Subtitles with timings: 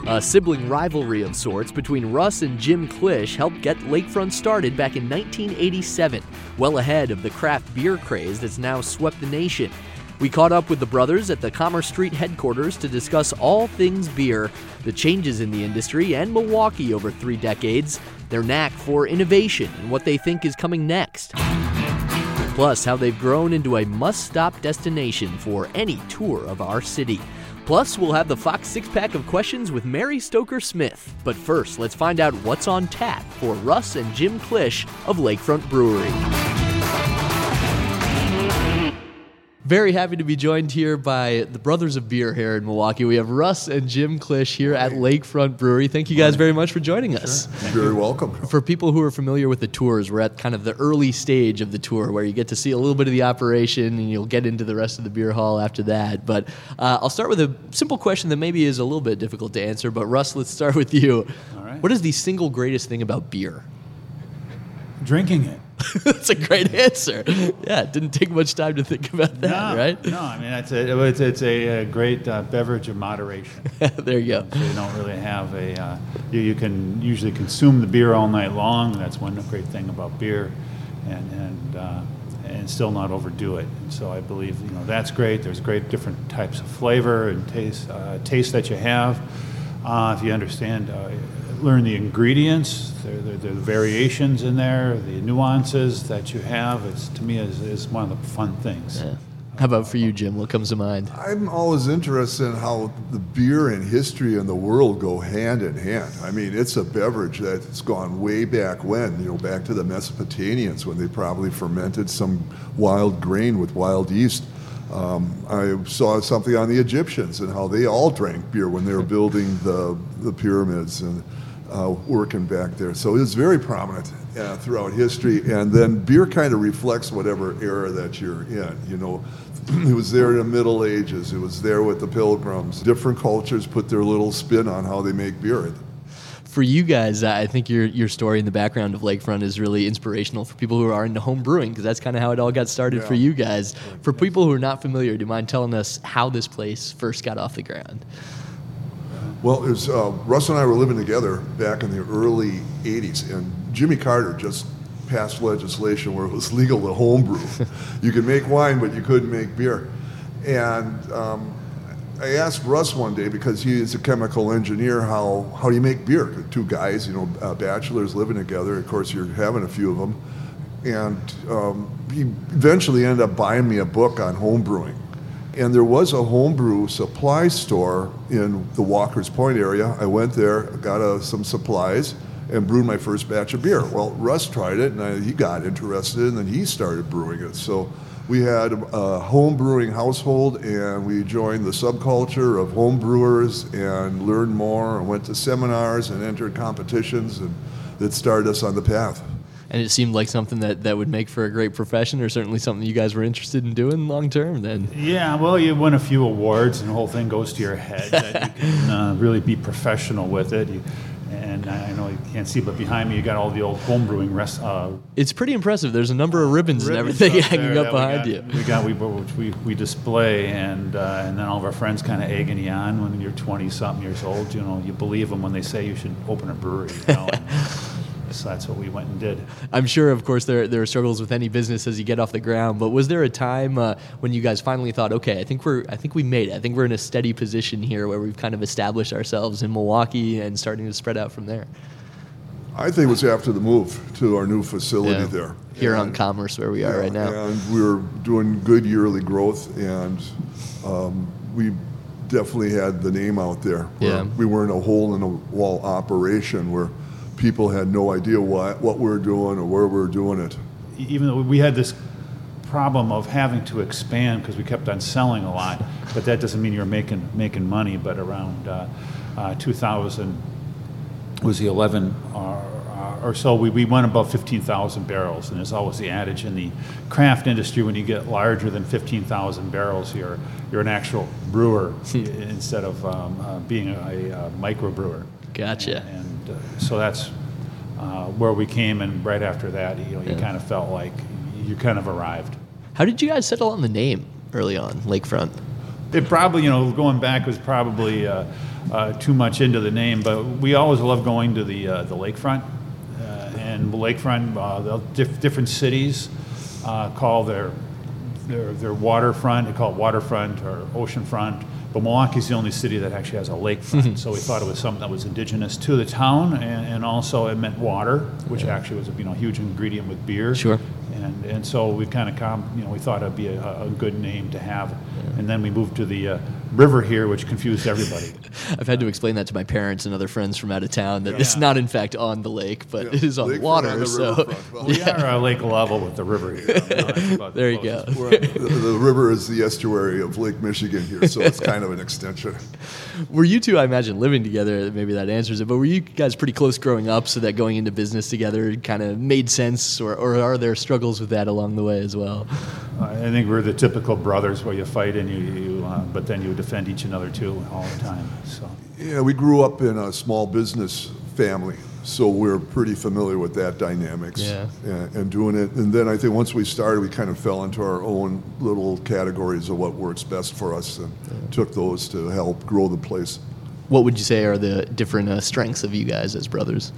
[0.08, 4.98] A sibling rivalry of sorts between Russ and Jim Klisch helped get Lakefront started back
[4.98, 6.22] in 1987,
[6.58, 9.72] well ahead of the craft beer craze that's now swept the nation.
[10.20, 14.10] We caught up with the brothers at the Commerce Street headquarters to discuss all things
[14.10, 14.52] beer,
[14.84, 19.90] the changes in the industry, and Milwaukee over three decades, their knack for innovation, and
[19.90, 21.34] what they think is coming next.
[22.56, 27.20] Plus, how they've grown into a must stop destination for any tour of our city.
[27.66, 31.14] Plus, we'll have the Fox six pack of questions with Mary Stoker Smith.
[31.26, 35.70] But first, let's find out what's on tap for Russ and Jim Klisch of Lakefront
[35.70, 36.65] Brewery.
[39.66, 43.04] Very happy to be joined here by the Brothers of Beer here in Milwaukee.
[43.04, 45.88] We have Russ and Jim Klisch here at Lakefront Brewery.
[45.88, 47.48] Thank you guys very much for joining us.
[47.48, 47.70] Sure.
[47.72, 48.32] You're very welcome.
[48.46, 51.62] For people who are familiar with the tours, we're at kind of the early stage
[51.62, 54.12] of the tour where you get to see a little bit of the operation and
[54.12, 56.28] you'll get into the rest of the beer hall after that.
[56.28, 59.54] But uh, I'll start with a simple question that maybe is a little bit difficult
[59.54, 59.90] to answer.
[59.90, 61.26] But Russ, let's start with you.
[61.58, 61.82] All right.
[61.82, 63.64] What is the single greatest thing about beer?
[65.04, 65.60] Drinking it.
[66.04, 67.24] That's a great answer.
[67.28, 70.06] Yeah, it didn't take much time to think about that, no, right?
[70.06, 73.64] No, I mean it's a it's, it's a, a great uh, beverage of moderation.
[73.80, 74.48] there you go.
[74.52, 75.98] So you don't really have a uh,
[76.32, 78.94] you, you can usually consume the beer all night long.
[78.94, 80.52] That's one great thing about beer,
[81.08, 82.02] and and uh,
[82.46, 83.66] and still not overdo it.
[83.82, 85.44] And so I believe you know that's great.
[85.44, 89.20] There's great different types of flavor and taste uh, taste that you have.
[89.86, 91.12] Uh, if you understand, uh,
[91.66, 96.86] learn the ingredients, the, the, the variations in there, the nuances that you have.
[96.86, 99.02] It's to me is, is one of the fun things.
[99.02, 99.16] Yeah.
[99.58, 100.38] How about for you, Jim?
[100.38, 101.10] What comes to mind?
[101.16, 105.76] I'm always interested in how the beer and history and the world go hand in
[105.76, 106.14] hand.
[106.22, 109.84] I mean, it's a beverage that's gone way back when, you know, back to the
[109.84, 114.44] Mesopotamians when they probably fermented some wild grain with wild yeast.
[114.92, 118.94] Um, I saw something on the Egyptians and how they all drank beer when they
[118.94, 121.24] were building the, the pyramids and
[121.72, 122.94] uh, working back there.
[122.94, 125.40] So it's very prominent uh, throughout history.
[125.52, 128.78] And then beer kind of reflects whatever era that you're in.
[128.88, 129.24] You know,
[129.68, 131.34] it was there in the Middle Ages.
[131.34, 132.82] It was there with the Pilgrims.
[132.82, 135.74] Different cultures put their little spin on how they make beer.
[136.46, 139.60] For you guys, uh, I think your your story in the background of Lakefront is
[139.60, 142.40] really inspirational for people who are into home brewing because that's kind of how it
[142.40, 143.08] all got started Yeah.
[143.08, 143.76] for you guys.
[144.04, 147.26] For people who are not familiar, do you mind telling us how this place first
[147.26, 148.06] got off the ground?
[149.44, 153.32] Well, it was, uh, Russ and I were living together back in the early 80s,
[153.32, 154.66] and Jimmy Carter just
[155.08, 157.46] passed legislation where it was legal to homebrew.
[158.02, 159.90] you could make wine, but you couldn't make beer.
[160.46, 161.54] And um,
[162.20, 165.82] I asked Russ one day, because he is a chemical engineer, how, how do you
[165.82, 166.46] make beer?
[166.50, 168.78] Two guys, you know, uh, bachelors living together.
[168.78, 170.22] Of course, you're having a few of them.
[170.86, 174.96] And um, he eventually ended up buying me a book on home brewing.
[175.58, 179.96] And there was a homebrew supply store in the Walker's Point area.
[180.00, 182.14] I went there, got uh, some supplies,
[182.52, 183.86] and brewed my first batch of beer.
[183.86, 187.56] Well, Russ tried it, and I, he got interested, and then he started brewing it.
[187.56, 187.90] So
[188.28, 194.24] we had a home brewing household, and we joined the subculture of home brewers and
[194.24, 197.54] learned more, and went to seminars and entered competitions, and
[198.00, 199.24] that started us on the path.
[199.76, 202.60] And it seemed like something that, that would make for a great profession, or certainly
[202.60, 204.62] something you guys were interested in doing long term.
[204.62, 207.76] Then, Yeah, well, you win a few awards, and the whole thing goes to your
[207.76, 208.10] head.
[208.12, 210.70] that you can uh, really be professional with it.
[210.70, 210.82] You,
[211.30, 214.08] and I know you can't see, but behind me, you got all the old home
[214.08, 214.62] brewing rest.
[214.62, 215.92] Uh, it's pretty impressive.
[215.92, 218.46] There's a number of ribbons, and everything up hanging up behind we you.
[218.54, 222.02] We got we which we, we display, and uh, and then all of our friends
[222.02, 224.54] kind of egging you on when you're 20 something years old.
[224.54, 226.94] You know, you believe them when they say you should open a brewery.
[227.10, 227.30] You know?
[228.36, 229.40] and So that's what we went and did.
[229.72, 232.32] I'm sure, of course, there there are struggles with any business as you get off
[232.32, 232.80] the ground.
[232.80, 235.84] But was there a time uh, when you guys finally thought, okay, I think we're
[235.90, 236.54] I think we made it.
[236.54, 239.72] I think we're in a steady position here where we've kind of established ourselves in
[239.72, 241.66] Milwaukee and starting to spread out from there.
[242.78, 245.28] I think it was after the move to our new facility Yeah.
[245.28, 245.56] there.
[245.76, 247.46] Here on Commerce, where we are Yeah, right now.
[247.48, 250.22] And we were doing good yearly growth, and
[250.86, 251.72] um, we
[252.28, 253.88] definitely had the name out there.
[254.00, 254.24] Yeah.
[254.38, 256.90] We weren't a hole in the wall operation where
[257.38, 260.58] people had no idea what, what we were doing or where we were doing it.
[260.98, 261.94] Even though we had this
[262.64, 265.82] problem of having to expand because we kept on selling a lot,
[266.14, 267.98] but that doesn't mean you're making making money.
[267.98, 268.88] But around uh,
[269.38, 270.42] uh, 2000
[271.44, 272.76] was the 11 or,
[273.24, 276.70] or so, we, we went above 15,000 barrels, and there's always the adage in the
[277.10, 280.40] craft industry: when you get larger than 15,000 barrels, you're
[280.72, 285.26] you're an actual brewer instead of um, uh, being a, a, microbrewer.
[285.54, 286.02] Gotcha.
[286.02, 286.35] And uh,
[286.78, 287.30] so that's
[288.00, 290.40] uh, where we came, and right after that, you know, you Yeah.
[290.40, 291.14] kind of felt like
[291.66, 292.56] you kind of arrived.
[292.94, 295.52] How did you guys settle on the name early on, Lakefront?
[296.14, 298.46] It probably, you know, going back was probably uh,
[298.92, 302.16] uh, too much into the name, but we always loved going to the uh, the
[302.16, 302.62] lakefront.
[303.20, 306.30] Uh, and the lakefront, uh, the diff- different cities
[306.86, 307.72] uh, call their,
[308.48, 309.68] their their waterfront.
[309.68, 311.66] They call it waterfront or oceanfront.
[311.96, 314.78] But Milwaukee's the only city that actually has a lakefront, so we thought it was
[314.78, 318.98] something that was indigenous to the town, and, and also it meant water, which actually
[319.00, 320.54] was a you know huge ingredient with beer.
[320.54, 320.78] Sure.
[321.14, 323.90] And, and so we kind of, com- you know, we thought it'd be a, a
[323.90, 324.94] good name to have.
[325.38, 326.40] And then we moved to the uh,
[326.76, 328.34] river here, which confused everybody.
[328.80, 331.24] I've had to explain that to my parents and other friends from out of town
[331.26, 331.60] that it's Yeah.
[331.62, 333.90] not in fact on the lake, but Yeah, it is on lakefront water.
[333.90, 334.56] on the so riverfront.
[334.74, 336.68] Well, we are uh, lake level with the river here.
[336.68, 338.04] You know, that's about the there you go.
[338.04, 338.20] closest.
[338.20, 341.92] We're- the, the river is the estuary of Lake Michigan here, so it's kind of
[341.92, 342.56] an extension.
[343.30, 344.92] Were you two, I imagine, living together?
[344.92, 345.68] Maybe that answers it.
[345.68, 349.02] But were you guys pretty close growing up, so that going into business together kind
[349.02, 352.46] of made sense, or, or are there struggles with that along the way as well?
[353.00, 356.42] I think we're the typical brothers where you fight and you, you uh, but then
[356.42, 358.28] you defend each another too all the time.
[358.46, 363.54] So Yeah, we grew up in a small business family, so we're pretty familiar with
[363.56, 364.68] that dynamics Yeah.
[364.86, 365.72] and, and doing it.
[365.74, 368.98] And then I think once we started, we kind of fell into our own little
[369.00, 371.12] categories of what works best for us and
[371.52, 373.40] took those to help grow the place.
[373.90, 376.92] What would you say are the different uh, strengths of you guys as brothers?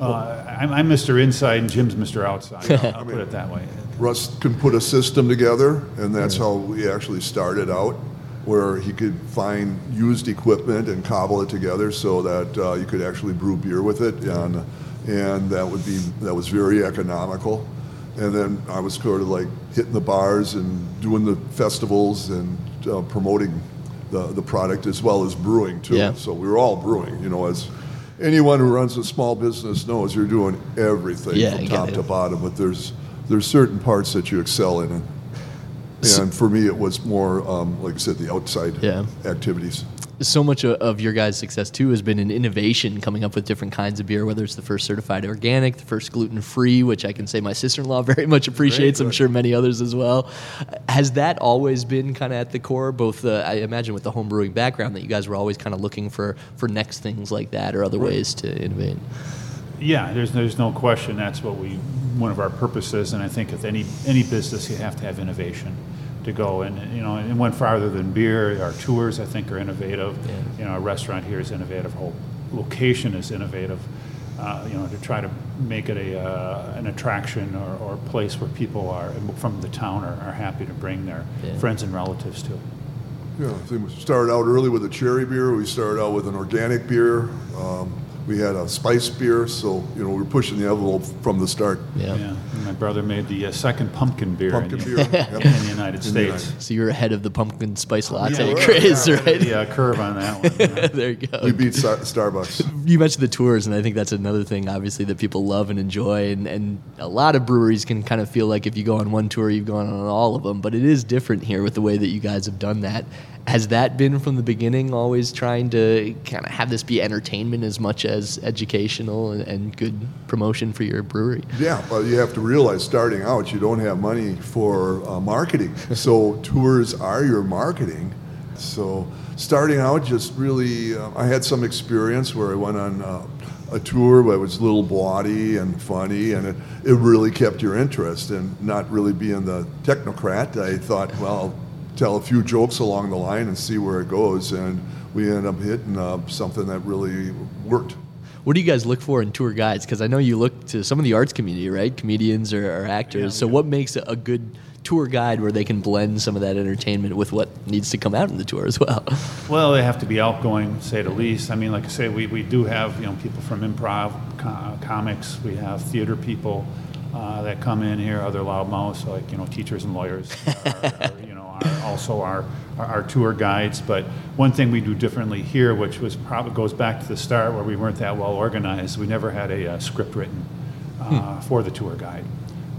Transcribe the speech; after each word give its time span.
Uh, 0.00 0.56
I'm, 0.60 0.72
I'm 0.72 0.88
Mr. 0.88 1.22
Inside 1.22 1.58
and 1.58 1.70
Jim's 1.70 1.94
Mr. 1.94 2.24
Outside. 2.24 2.70
I'll, 2.70 2.96
I'll 2.96 3.04
put 3.04 3.18
it 3.18 3.30
that 3.30 3.48
way. 3.50 3.66
Russ 3.98 4.36
can 4.38 4.54
put 4.58 4.74
a 4.74 4.80
system 4.80 5.28
together, 5.28 5.84
and 5.98 6.14
that's 6.14 6.36
how 6.36 6.54
we 6.54 6.90
actually 6.90 7.20
started 7.20 7.70
out, 7.70 7.94
where 8.44 8.76
he 8.80 8.92
could 8.92 9.14
find 9.28 9.78
used 9.94 10.26
equipment 10.28 10.88
and 10.88 11.04
cobble 11.04 11.40
it 11.42 11.48
together 11.48 11.92
so 11.92 12.20
that 12.22 12.58
uh, 12.58 12.74
you 12.74 12.86
could 12.86 13.02
actually 13.02 13.32
brew 13.32 13.56
beer 13.56 13.82
with 13.82 14.00
it, 14.00 14.14
and 14.24 14.64
and 15.06 15.50
that 15.50 15.66
would 15.66 15.84
be 15.84 15.98
that 16.22 16.34
was 16.34 16.48
very 16.48 16.84
economical. 16.84 17.66
And 18.16 18.34
then 18.34 18.62
I 18.68 18.80
was 18.80 18.94
sort 18.94 19.20
of 19.20 19.28
like 19.28 19.48
hitting 19.74 19.92
the 19.92 20.00
bars 20.00 20.54
and 20.54 21.00
doing 21.00 21.24
the 21.24 21.36
festivals 21.52 22.30
and 22.30 22.58
uh, 22.86 23.02
promoting 23.02 23.60
the 24.10 24.26
the 24.28 24.42
product 24.42 24.86
as 24.86 25.02
well 25.02 25.24
as 25.24 25.34
brewing 25.34 25.80
too. 25.82 25.96
Yeah. 25.96 26.14
So 26.14 26.32
we 26.32 26.48
were 26.48 26.58
all 26.58 26.74
brewing, 26.76 27.22
you 27.22 27.28
know, 27.28 27.46
as. 27.46 27.68
Anyone 28.20 28.60
who 28.60 28.72
runs 28.72 28.96
a 28.96 29.02
small 29.04 29.34
business 29.34 29.86
knows 29.86 30.14
you're 30.14 30.26
doing 30.26 30.60
everything 30.76 31.36
Yeah, 31.36 31.56
from 31.56 31.66
top 31.66 31.88
it. 31.88 31.94
to 31.94 32.02
bottom, 32.02 32.40
but 32.42 32.56
there's 32.56 32.92
there's 33.28 33.46
certain 33.46 33.78
parts 33.78 34.12
that 34.12 34.30
you 34.30 34.38
excel 34.40 34.80
in, 34.80 34.92
and, 34.92 35.06
and 36.20 36.34
for 36.34 36.48
me, 36.50 36.66
it 36.66 36.76
was 36.76 37.04
more 37.04 37.46
um, 37.48 37.82
like 37.82 37.94
I 37.94 37.98
said, 37.98 38.18
the 38.18 38.32
outside 38.32 38.74
Yeah. 38.82 39.04
activities. 39.24 39.84
So 40.26 40.44
much 40.44 40.64
of 40.64 41.00
your 41.00 41.12
guys' 41.12 41.38
success 41.38 41.70
too 41.70 41.90
has 41.90 42.02
been 42.02 42.18
in 42.18 42.30
innovation, 42.30 43.00
coming 43.00 43.24
up 43.24 43.34
with 43.34 43.44
different 43.44 43.72
kinds 43.72 44.00
of 44.00 44.06
beer. 44.06 44.24
Whether 44.24 44.44
it's 44.44 44.54
the 44.54 44.62
first 44.62 44.86
certified 44.86 45.24
organic, 45.24 45.76
the 45.76 45.84
first 45.84 46.12
gluten 46.12 46.40
free, 46.40 46.82
which 46.82 47.04
I 47.04 47.12
can 47.12 47.26
say 47.26 47.40
my 47.40 47.52
sister 47.52 47.82
in 47.82 47.88
law 47.88 48.02
very 48.14 48.26
much 48.26 48.48
appreciates. 48.48 49.00
I'm 49.00 49.10
sure 49.10 49.28
many 49.28 49.54
others 49.54 49.80
as 49.80 49.94
well. 49.94 50.30
Has 50.88 51.12
that 51.12 51.38
always 51.38 51.84
been 51.84 52.14
kind 52.14 52.32
of 52.32 52.38
at 52.38 52.52
the 52.52 52.58
core? 52.58 52.92
Both, 52.92 53.24
uh, 53.24 53.44
I 53.46 53.54
imagine, 53.54 53.94
with 53.94 54.02
the 54.02 54.10
home 54.10 54.28
brewing 54.28 54.52
background, 54.52 54.96
that 54.96 55.02
you 55.02 55.08
guys 55.08 55.28
were 55.28 55.36
always 55.36 55.56
kind 55.56 55.74
of 55.74 55.80
looking 55.80 56.10
for 56.10 56.36
for 56.56 56.68
next 56.68 57.00
things 57.00 57.30
like 57.30 57.50
that 57.52 57.74
or 57.74 57.84
other 57.84 57.98
ways 57.98 58.34
to 58.34 58.56
innovate. 58.56 58.96
Yeah, 59.80 60.12
there's 60.12 60.32
there's 60.32 60.58
no 60.58 60.72
question. 60.72 61.16
That's 61.16 61.42
what 61.42 61.56
we 61.56 61.70
one 62.18 62.30
of 62.30 62.38
our 62.38 62.50
purposes, 62.50 63.12
and 63.12 63.22
I 63.22 63.28
think 63.28 63.50
with 63.50 63.64
any 63.64 63.84
any 64.06 64.22
business 64.22 64.70
you 64.70 64.76
have 64.76 64.96
to 64.96 65.02
have 65.04 65.18
innovation 65.18 65.76
to 66.24 66.32
go 66.32 66.62
and 66.62 66.76
you 66.94 67.02
know 67.02 67.16
and 67.16 67.30
it 67.30 67.36
went 67.36 67.54
farther 67.54 67.88
than 67.88 68.12
beer. 68.12 68.62
Our 68.62 68.72
tours 68.72 69.20
I 69.20 69.24
think 69.24 69.50
are 69.52 69.58
innovative. 69.58 70.16
Yeah. 70.26 70.42
You 70.58 70.64
know, 70.64 70.70
our 70.72 70.80
restaurant 70.80 71.24
here 71.24 71.40
is 71.40 71.50
innovative. 71.50 71.92
Whole 71.94 72.14
location 72.52 73.14
is 73.14 73.30
innovative. 73.30 73.80
Uh, 74.38 74.66
you 74.70 74.74
know, 74.76 74.86
to 74.88 75.00
try 75.00 75.20
to 75.20 75.30
make 75.60 75.88
it 75.88 75.96
a 75.96 76.18
uh, 76.20 76.74
an 76.76 76.86
attraction 76.86 77.54
or, 77.54 77.76
or 77.78 77.94
a 77.94 78.10
place 78.10 78.40
where 78.40 78.50
people 78.50 78.90
are 78.90 79.12
from 79.36 79.60
the 79.60 79.68
town 79.68 80.02
are, 80.04 80.14
are 80.28 80.32
happy 80.32 80.66
to 80.66 80.72
bring 80.72 81.06
their 81.06 81.24
Yeah. 81.42 81.56
friends 81.58 81.82
and 81.82 81.92
relatives 81.94 82.42
to. 82.44 82.58
Yeah, 83.38 83.50
I 83.50 83.54
think 83.66 83.86
we 83.88 83.94
started 83.94 84.32
out 84.32 84.44
early 84.46 84.68
with 84.68 84.84
a 84.84 84.88
cherry 84.88 85.24
beer. 85.24 85.54
We 85.54 85.66
started 85.66 86.00
out 86.00 86.12
with 86.14 86.26
an 86.28 86.34
organic 86.36 86.86
beer. 86.86 87.28
Um, 87.58 87.92
we 88.26 88.38
had 88.38 88.54
a 88.56 88.68
spice 88.68 89.08
beer, 89.08 89.46
so 89.46 89.82
you 89.96 90.02
know 90.04 90.10
we 90.10 90.16
were 90.18 90.24
pushing 90.24 90.58
the 90.58 90.68
envelope 90.68 91.02
from 91.22 91.38
the 91.38 91.46
start. 91.48 91.80
Yeah. 91.96 92.14
Yeah, 92.16 92.36
my 92.64 92.72
brother 92.72 93.02
made 93.02 93.28
the 93.28 93.46
uh, 93.46 93.52
second 93.52 93.92
pumpkin 93.92 94.34
beer 94.34 94.50
Pumpkin 94.50 94.78
in, 94.78 94.84
beer, 94.84 94.96
the, 95.04 95.10
yep. 95.12 95.32
in 95.32 95.52
the 95.62 95.66
United 95.68 96.06
In 96.06 96.14
the 96.14 96.38
States. 96.38 96.64
So 96.64 96.72
you're 96.74 96.88
ahead 96.88 97.12
of 97.12 97.22
the 97.22 97.30
pumpkin 97.30 97.76
spice 97.76 98.10
latte 98.10 98.46
Yeah, 98.48 98.54
we're- 98.54 98.64
craze, 98.64 99.06
yeah, 99.06 99.14
right? 99.24 99.40
The 99.40 99.54
uh, 99.60 99.74
curve 99.74 100.00
on 100.00 100.14
that 100.18 100.42
one. 100.42 100.52
yeah. 100.58 100.86
there 100.92 101.10
you 101.10 101.26
go. 101.26 101.40
We 101.44 101.52
beat 101.52 101.74
Star- 101.74 101.98
Starbucks. 101.98 102.66
you 102.88 102.98
mentioned 102.98 103.22
the 103.22 103.28
tours, 103.28 103.66
and 103.66 103.74
I 103.74 103.82
think 103.82 103.94
that's 103.94 104.12
another 104.12 104.42
thing, 104.44 104.68
obviously, 104.68 105.04
that 105.06 105.18
people 105.18 105.44
love 105.44 105.68
and 105.68 105.78
enjoy. 105.78 106.30
And, 106.32 106.46
and 106.46 106.82
a 106.98 107.08
lot 107.08 107.36
of 107.36 107.44
breweries 107.44 107.84
can 107.84 108.02
kind 108.02 108.20
of 108.20 108.30
feel 108.30 108.46
like 108.46 108.66
if 108.66 108.76
you 108.76 108.84
go 108.84 108.96
on 108.96 109.10
one 109.10 109.28
tour, 109.28 109.50
you've 109.50 109.66
gone 109.66 109.86
on 109.86 110.06
all 110.06 110.34
of 110.34 110.42
them. 110.42 110.62
But 110.62 110.74
it 110.74 110.84
is 110.84 111.04
different 111.04 111.42
here 111.42 111.62
with 111.62 111.74
the 111.74 111.82
way 111.82 111.98
that 111.98 112.06
you 112.08 112.20
guys 112.20 112.46
have 112.46 112.58
done 112.58 112.80
that. 112.80 113.04
Has 113.46 113.68
that 113.68 113.98
been 113.98 114.18
from 114.18 114.36
the 114.36 114.42
beginning, 114.42 114.94
always 114.94 115.30
trying 115.30 115.68
to 115.70 116.14
kind 116.24 116.46
of 116.46 116.50
have 116.50 116.70
this 116.70 116.82
be 116.82 117.02
entertainment 117.02 117.62
as 117.62 117.78
much 117.78 118.06
as 118.06 118.38
educational 118.42 119.32
and, 119.32 119.42
and 119.42 119.76
good 119.76 119.94
promotion 120.28 120.72
for 120.72 120.82
your 120.82 121.02
brewery? 121.02 121.44
Yeah, 121.58 121.84
but 121.90 122.00
you 122.00 122.16
have 122.16 122.32
to 122.34 122.40
realize 122.40 122.82
starting 122.82 123.22
out, 123.22 123.52
you 123.52 123.60
don't 123.60 123.80
have 123.80 123.98
money 123.98 124.36
for 124.36 125.06
uh, 125.08 125.20
marketing. 125.20 125.74
So 125.94 126.36
tours 126.42 126.92
are 126.92 127.24
your 127.24 127.42
marketing. 127.42 128.12
So 128.56 129.06
starting 129.36 129.78
out, 129.78 130.04
just 130.04 130.34
really, 130.36 130.96
uh, 130.96 131.10
I 131.16 131.26
had 131.26 131.44
some 131.44 131.64
experience 131.64 132.34
where 132.34 132.52
I 132.52 132.54
went 132.56 132.76
on 132.76 133.00
uh, 133.00 133.26
a 133.72 133.80
tour, 133.80 134.22
but 134.22 134.32
it 134.32 134.38
was 134.38 134.58
a 134.58 134.62
little 134.62 134.82
bawdy 134.82 135.56
and 135.56 135.80
funny, 135.80 136.32
and 136.32 136.46
it, 136.46 136.56
it 136.84 136.94
really 136.94 137.30
kept 137.30 137.62
your 137.62 137.76
interest. 137.76 138.30
And 138.30 138.60
not 138.62 138.90
really 138.90 139.12
being 139.12 139.44
the 139.44 139.66
technocrat, 139.82 140.56
I 140.56 140.76
thought, 140.76 141.14
well, 141.18 141.54
tell 141.96 142.16
a 142.16 142.20
few 142.20 142.42
jokes 142.42 142.78
along 142.78 143.10
the 143.10 143.16
line 143.16 143.48
and 143.48 143.56
see 143.56 143.78
where 143.78 144.00
it 144.00 144.08
goes. 144.08 144.52
And 144.52 144.80
we 145.14 145.28
ended 145.28 145.46
up 145.46 145.58
hitting 145.60 145.98
uh, 145.98 146.26
something 146.26 146.66
that 146.66 146.80
really 146.80 147.30
worked. 147.64 147.92
What 148.44 148.54
do 148.54 148.60
you 148.60 148.66
guys 148.66 148.84
look 148.84 149.00
for 149.00 149.22
in 149.22 149.32
tour 149.32 149.52
guides? 149.52 149.86
Because 149.86 150.02
I 150.02 150.06
know 150.06 150.18
you 150.18 150.36
look 150.36 150.66
to 150.66 150.84
some 150.84 150.98
of 150.98 151.04
the 151.04 151.14
arts 151.14 151.32
community, 151.32 151.70
right? 151.70 151.96
Comedians 151.96 152.52
or, 152.52 152.82
or 152.82 152.86
actors. 152.86 153.22
Yeah, 153.22 153.28
so 153.40 153.46
we- 153.46 153.52
what 153.54 153.66
makes 153.66 153.96
a, 153.96 154.02
a 154.02 154.16
good 154.16 154.58
tour 154.82 155.06
guide 155.06 155.40
where 155.40 155.50
they 155.50 155.64
can 155.64 155.80
blend 155.80 156.20
some 156.20 156.36
of 156.36 156.42
that 156.42 156.58
entertainment 156.58 157.16
with 157.16 157.32
what 157.32 157.48
needs 157.66 157.88
to 157.90 157.96
come 157.96 158.14
out 158.14 158.28
in 158.28 158.36
the 158.36 158.44
tour 158.44 158.66
as 158.66 158.78
well? 158.78 159.02
Well, 159.48 159.72
they 159.72 159.82
have 159.82 159.98
to 160.00 160.06
be 160.06 160.20
outgoing, 160.20 160.80
say 160.80 161.02
the 161.02 161.10
least. 161.10 161.50
I 161.50 161.54
mean, 161.54 161.70
like 161.70 161.84
I 161.84 161.88
say, 161.88 162.08
we, 162.08 162.26
we 162.26 162.42
do 162.42 162.64
have 162.64 162.98
you 162.98 163.06
know 163.06 163.14
people 163.22 163.40
from 163.42 163.60
improv, 163.60 164.12
co- 164.38 164.78
comics. 164.86 165.38
We 165.44 165.54
have 165.56 165.82
theater 165.82 166.16
people 166.16 166.66
uh, 167.14 167.42
that 167.42 167.60
come 167.60 167.82
in 167.82 167.98
here, 167.98 168.20
other 168.22 168.40
loudmouths 168.40 169.06
like 169.06 169.30
you 169.30 169.36
know 169.36 169.44
teachers 169.46 169.84
and 169.84 169.92
lawyers. 169.94 170.34
Are, 170.46 170.52
are, 170.66 170.72
you 170.82 170.86
know, 170.86 171.02
are 171.22 171.23
also 171.82 172.20
our, 172.20 172.44
our 172.78 172.86
our 172.86 173.02
tour 173.02 173.32
guides. 173.32 173.80
But 173.80 174.04
one 174.36 174.52
thing 174.52 174.70
we 174.70 174.80
do 174.80 174.94
differently 174.94 175.42
here, 175.42 175.74
which 175.74 176.00
was 176.00 176.16
probably 176.16 176.52
goes 176.52 176.72
back 176.72 177.00
to 177.00 177.06
the 177.08 177.16
start 177.16 177.54
where 177.54 177.64
we 177.64 177.76
weren't 177.76 177.96
that 177.98 178.16
well 178.16 178.32
organized. 178.32 178.98
We 178.98 179.06
never 179.06 179.30
had 179.30 179.50
a, 179.50 179.72
uh 179.72 179.78
script 179.78 180.14
written 180.14 180.44
uh, 181.00 181.40
for 181.40 181.62
the 181.62 181.70
tour 181.70 181.94
guide. 181.94 182.24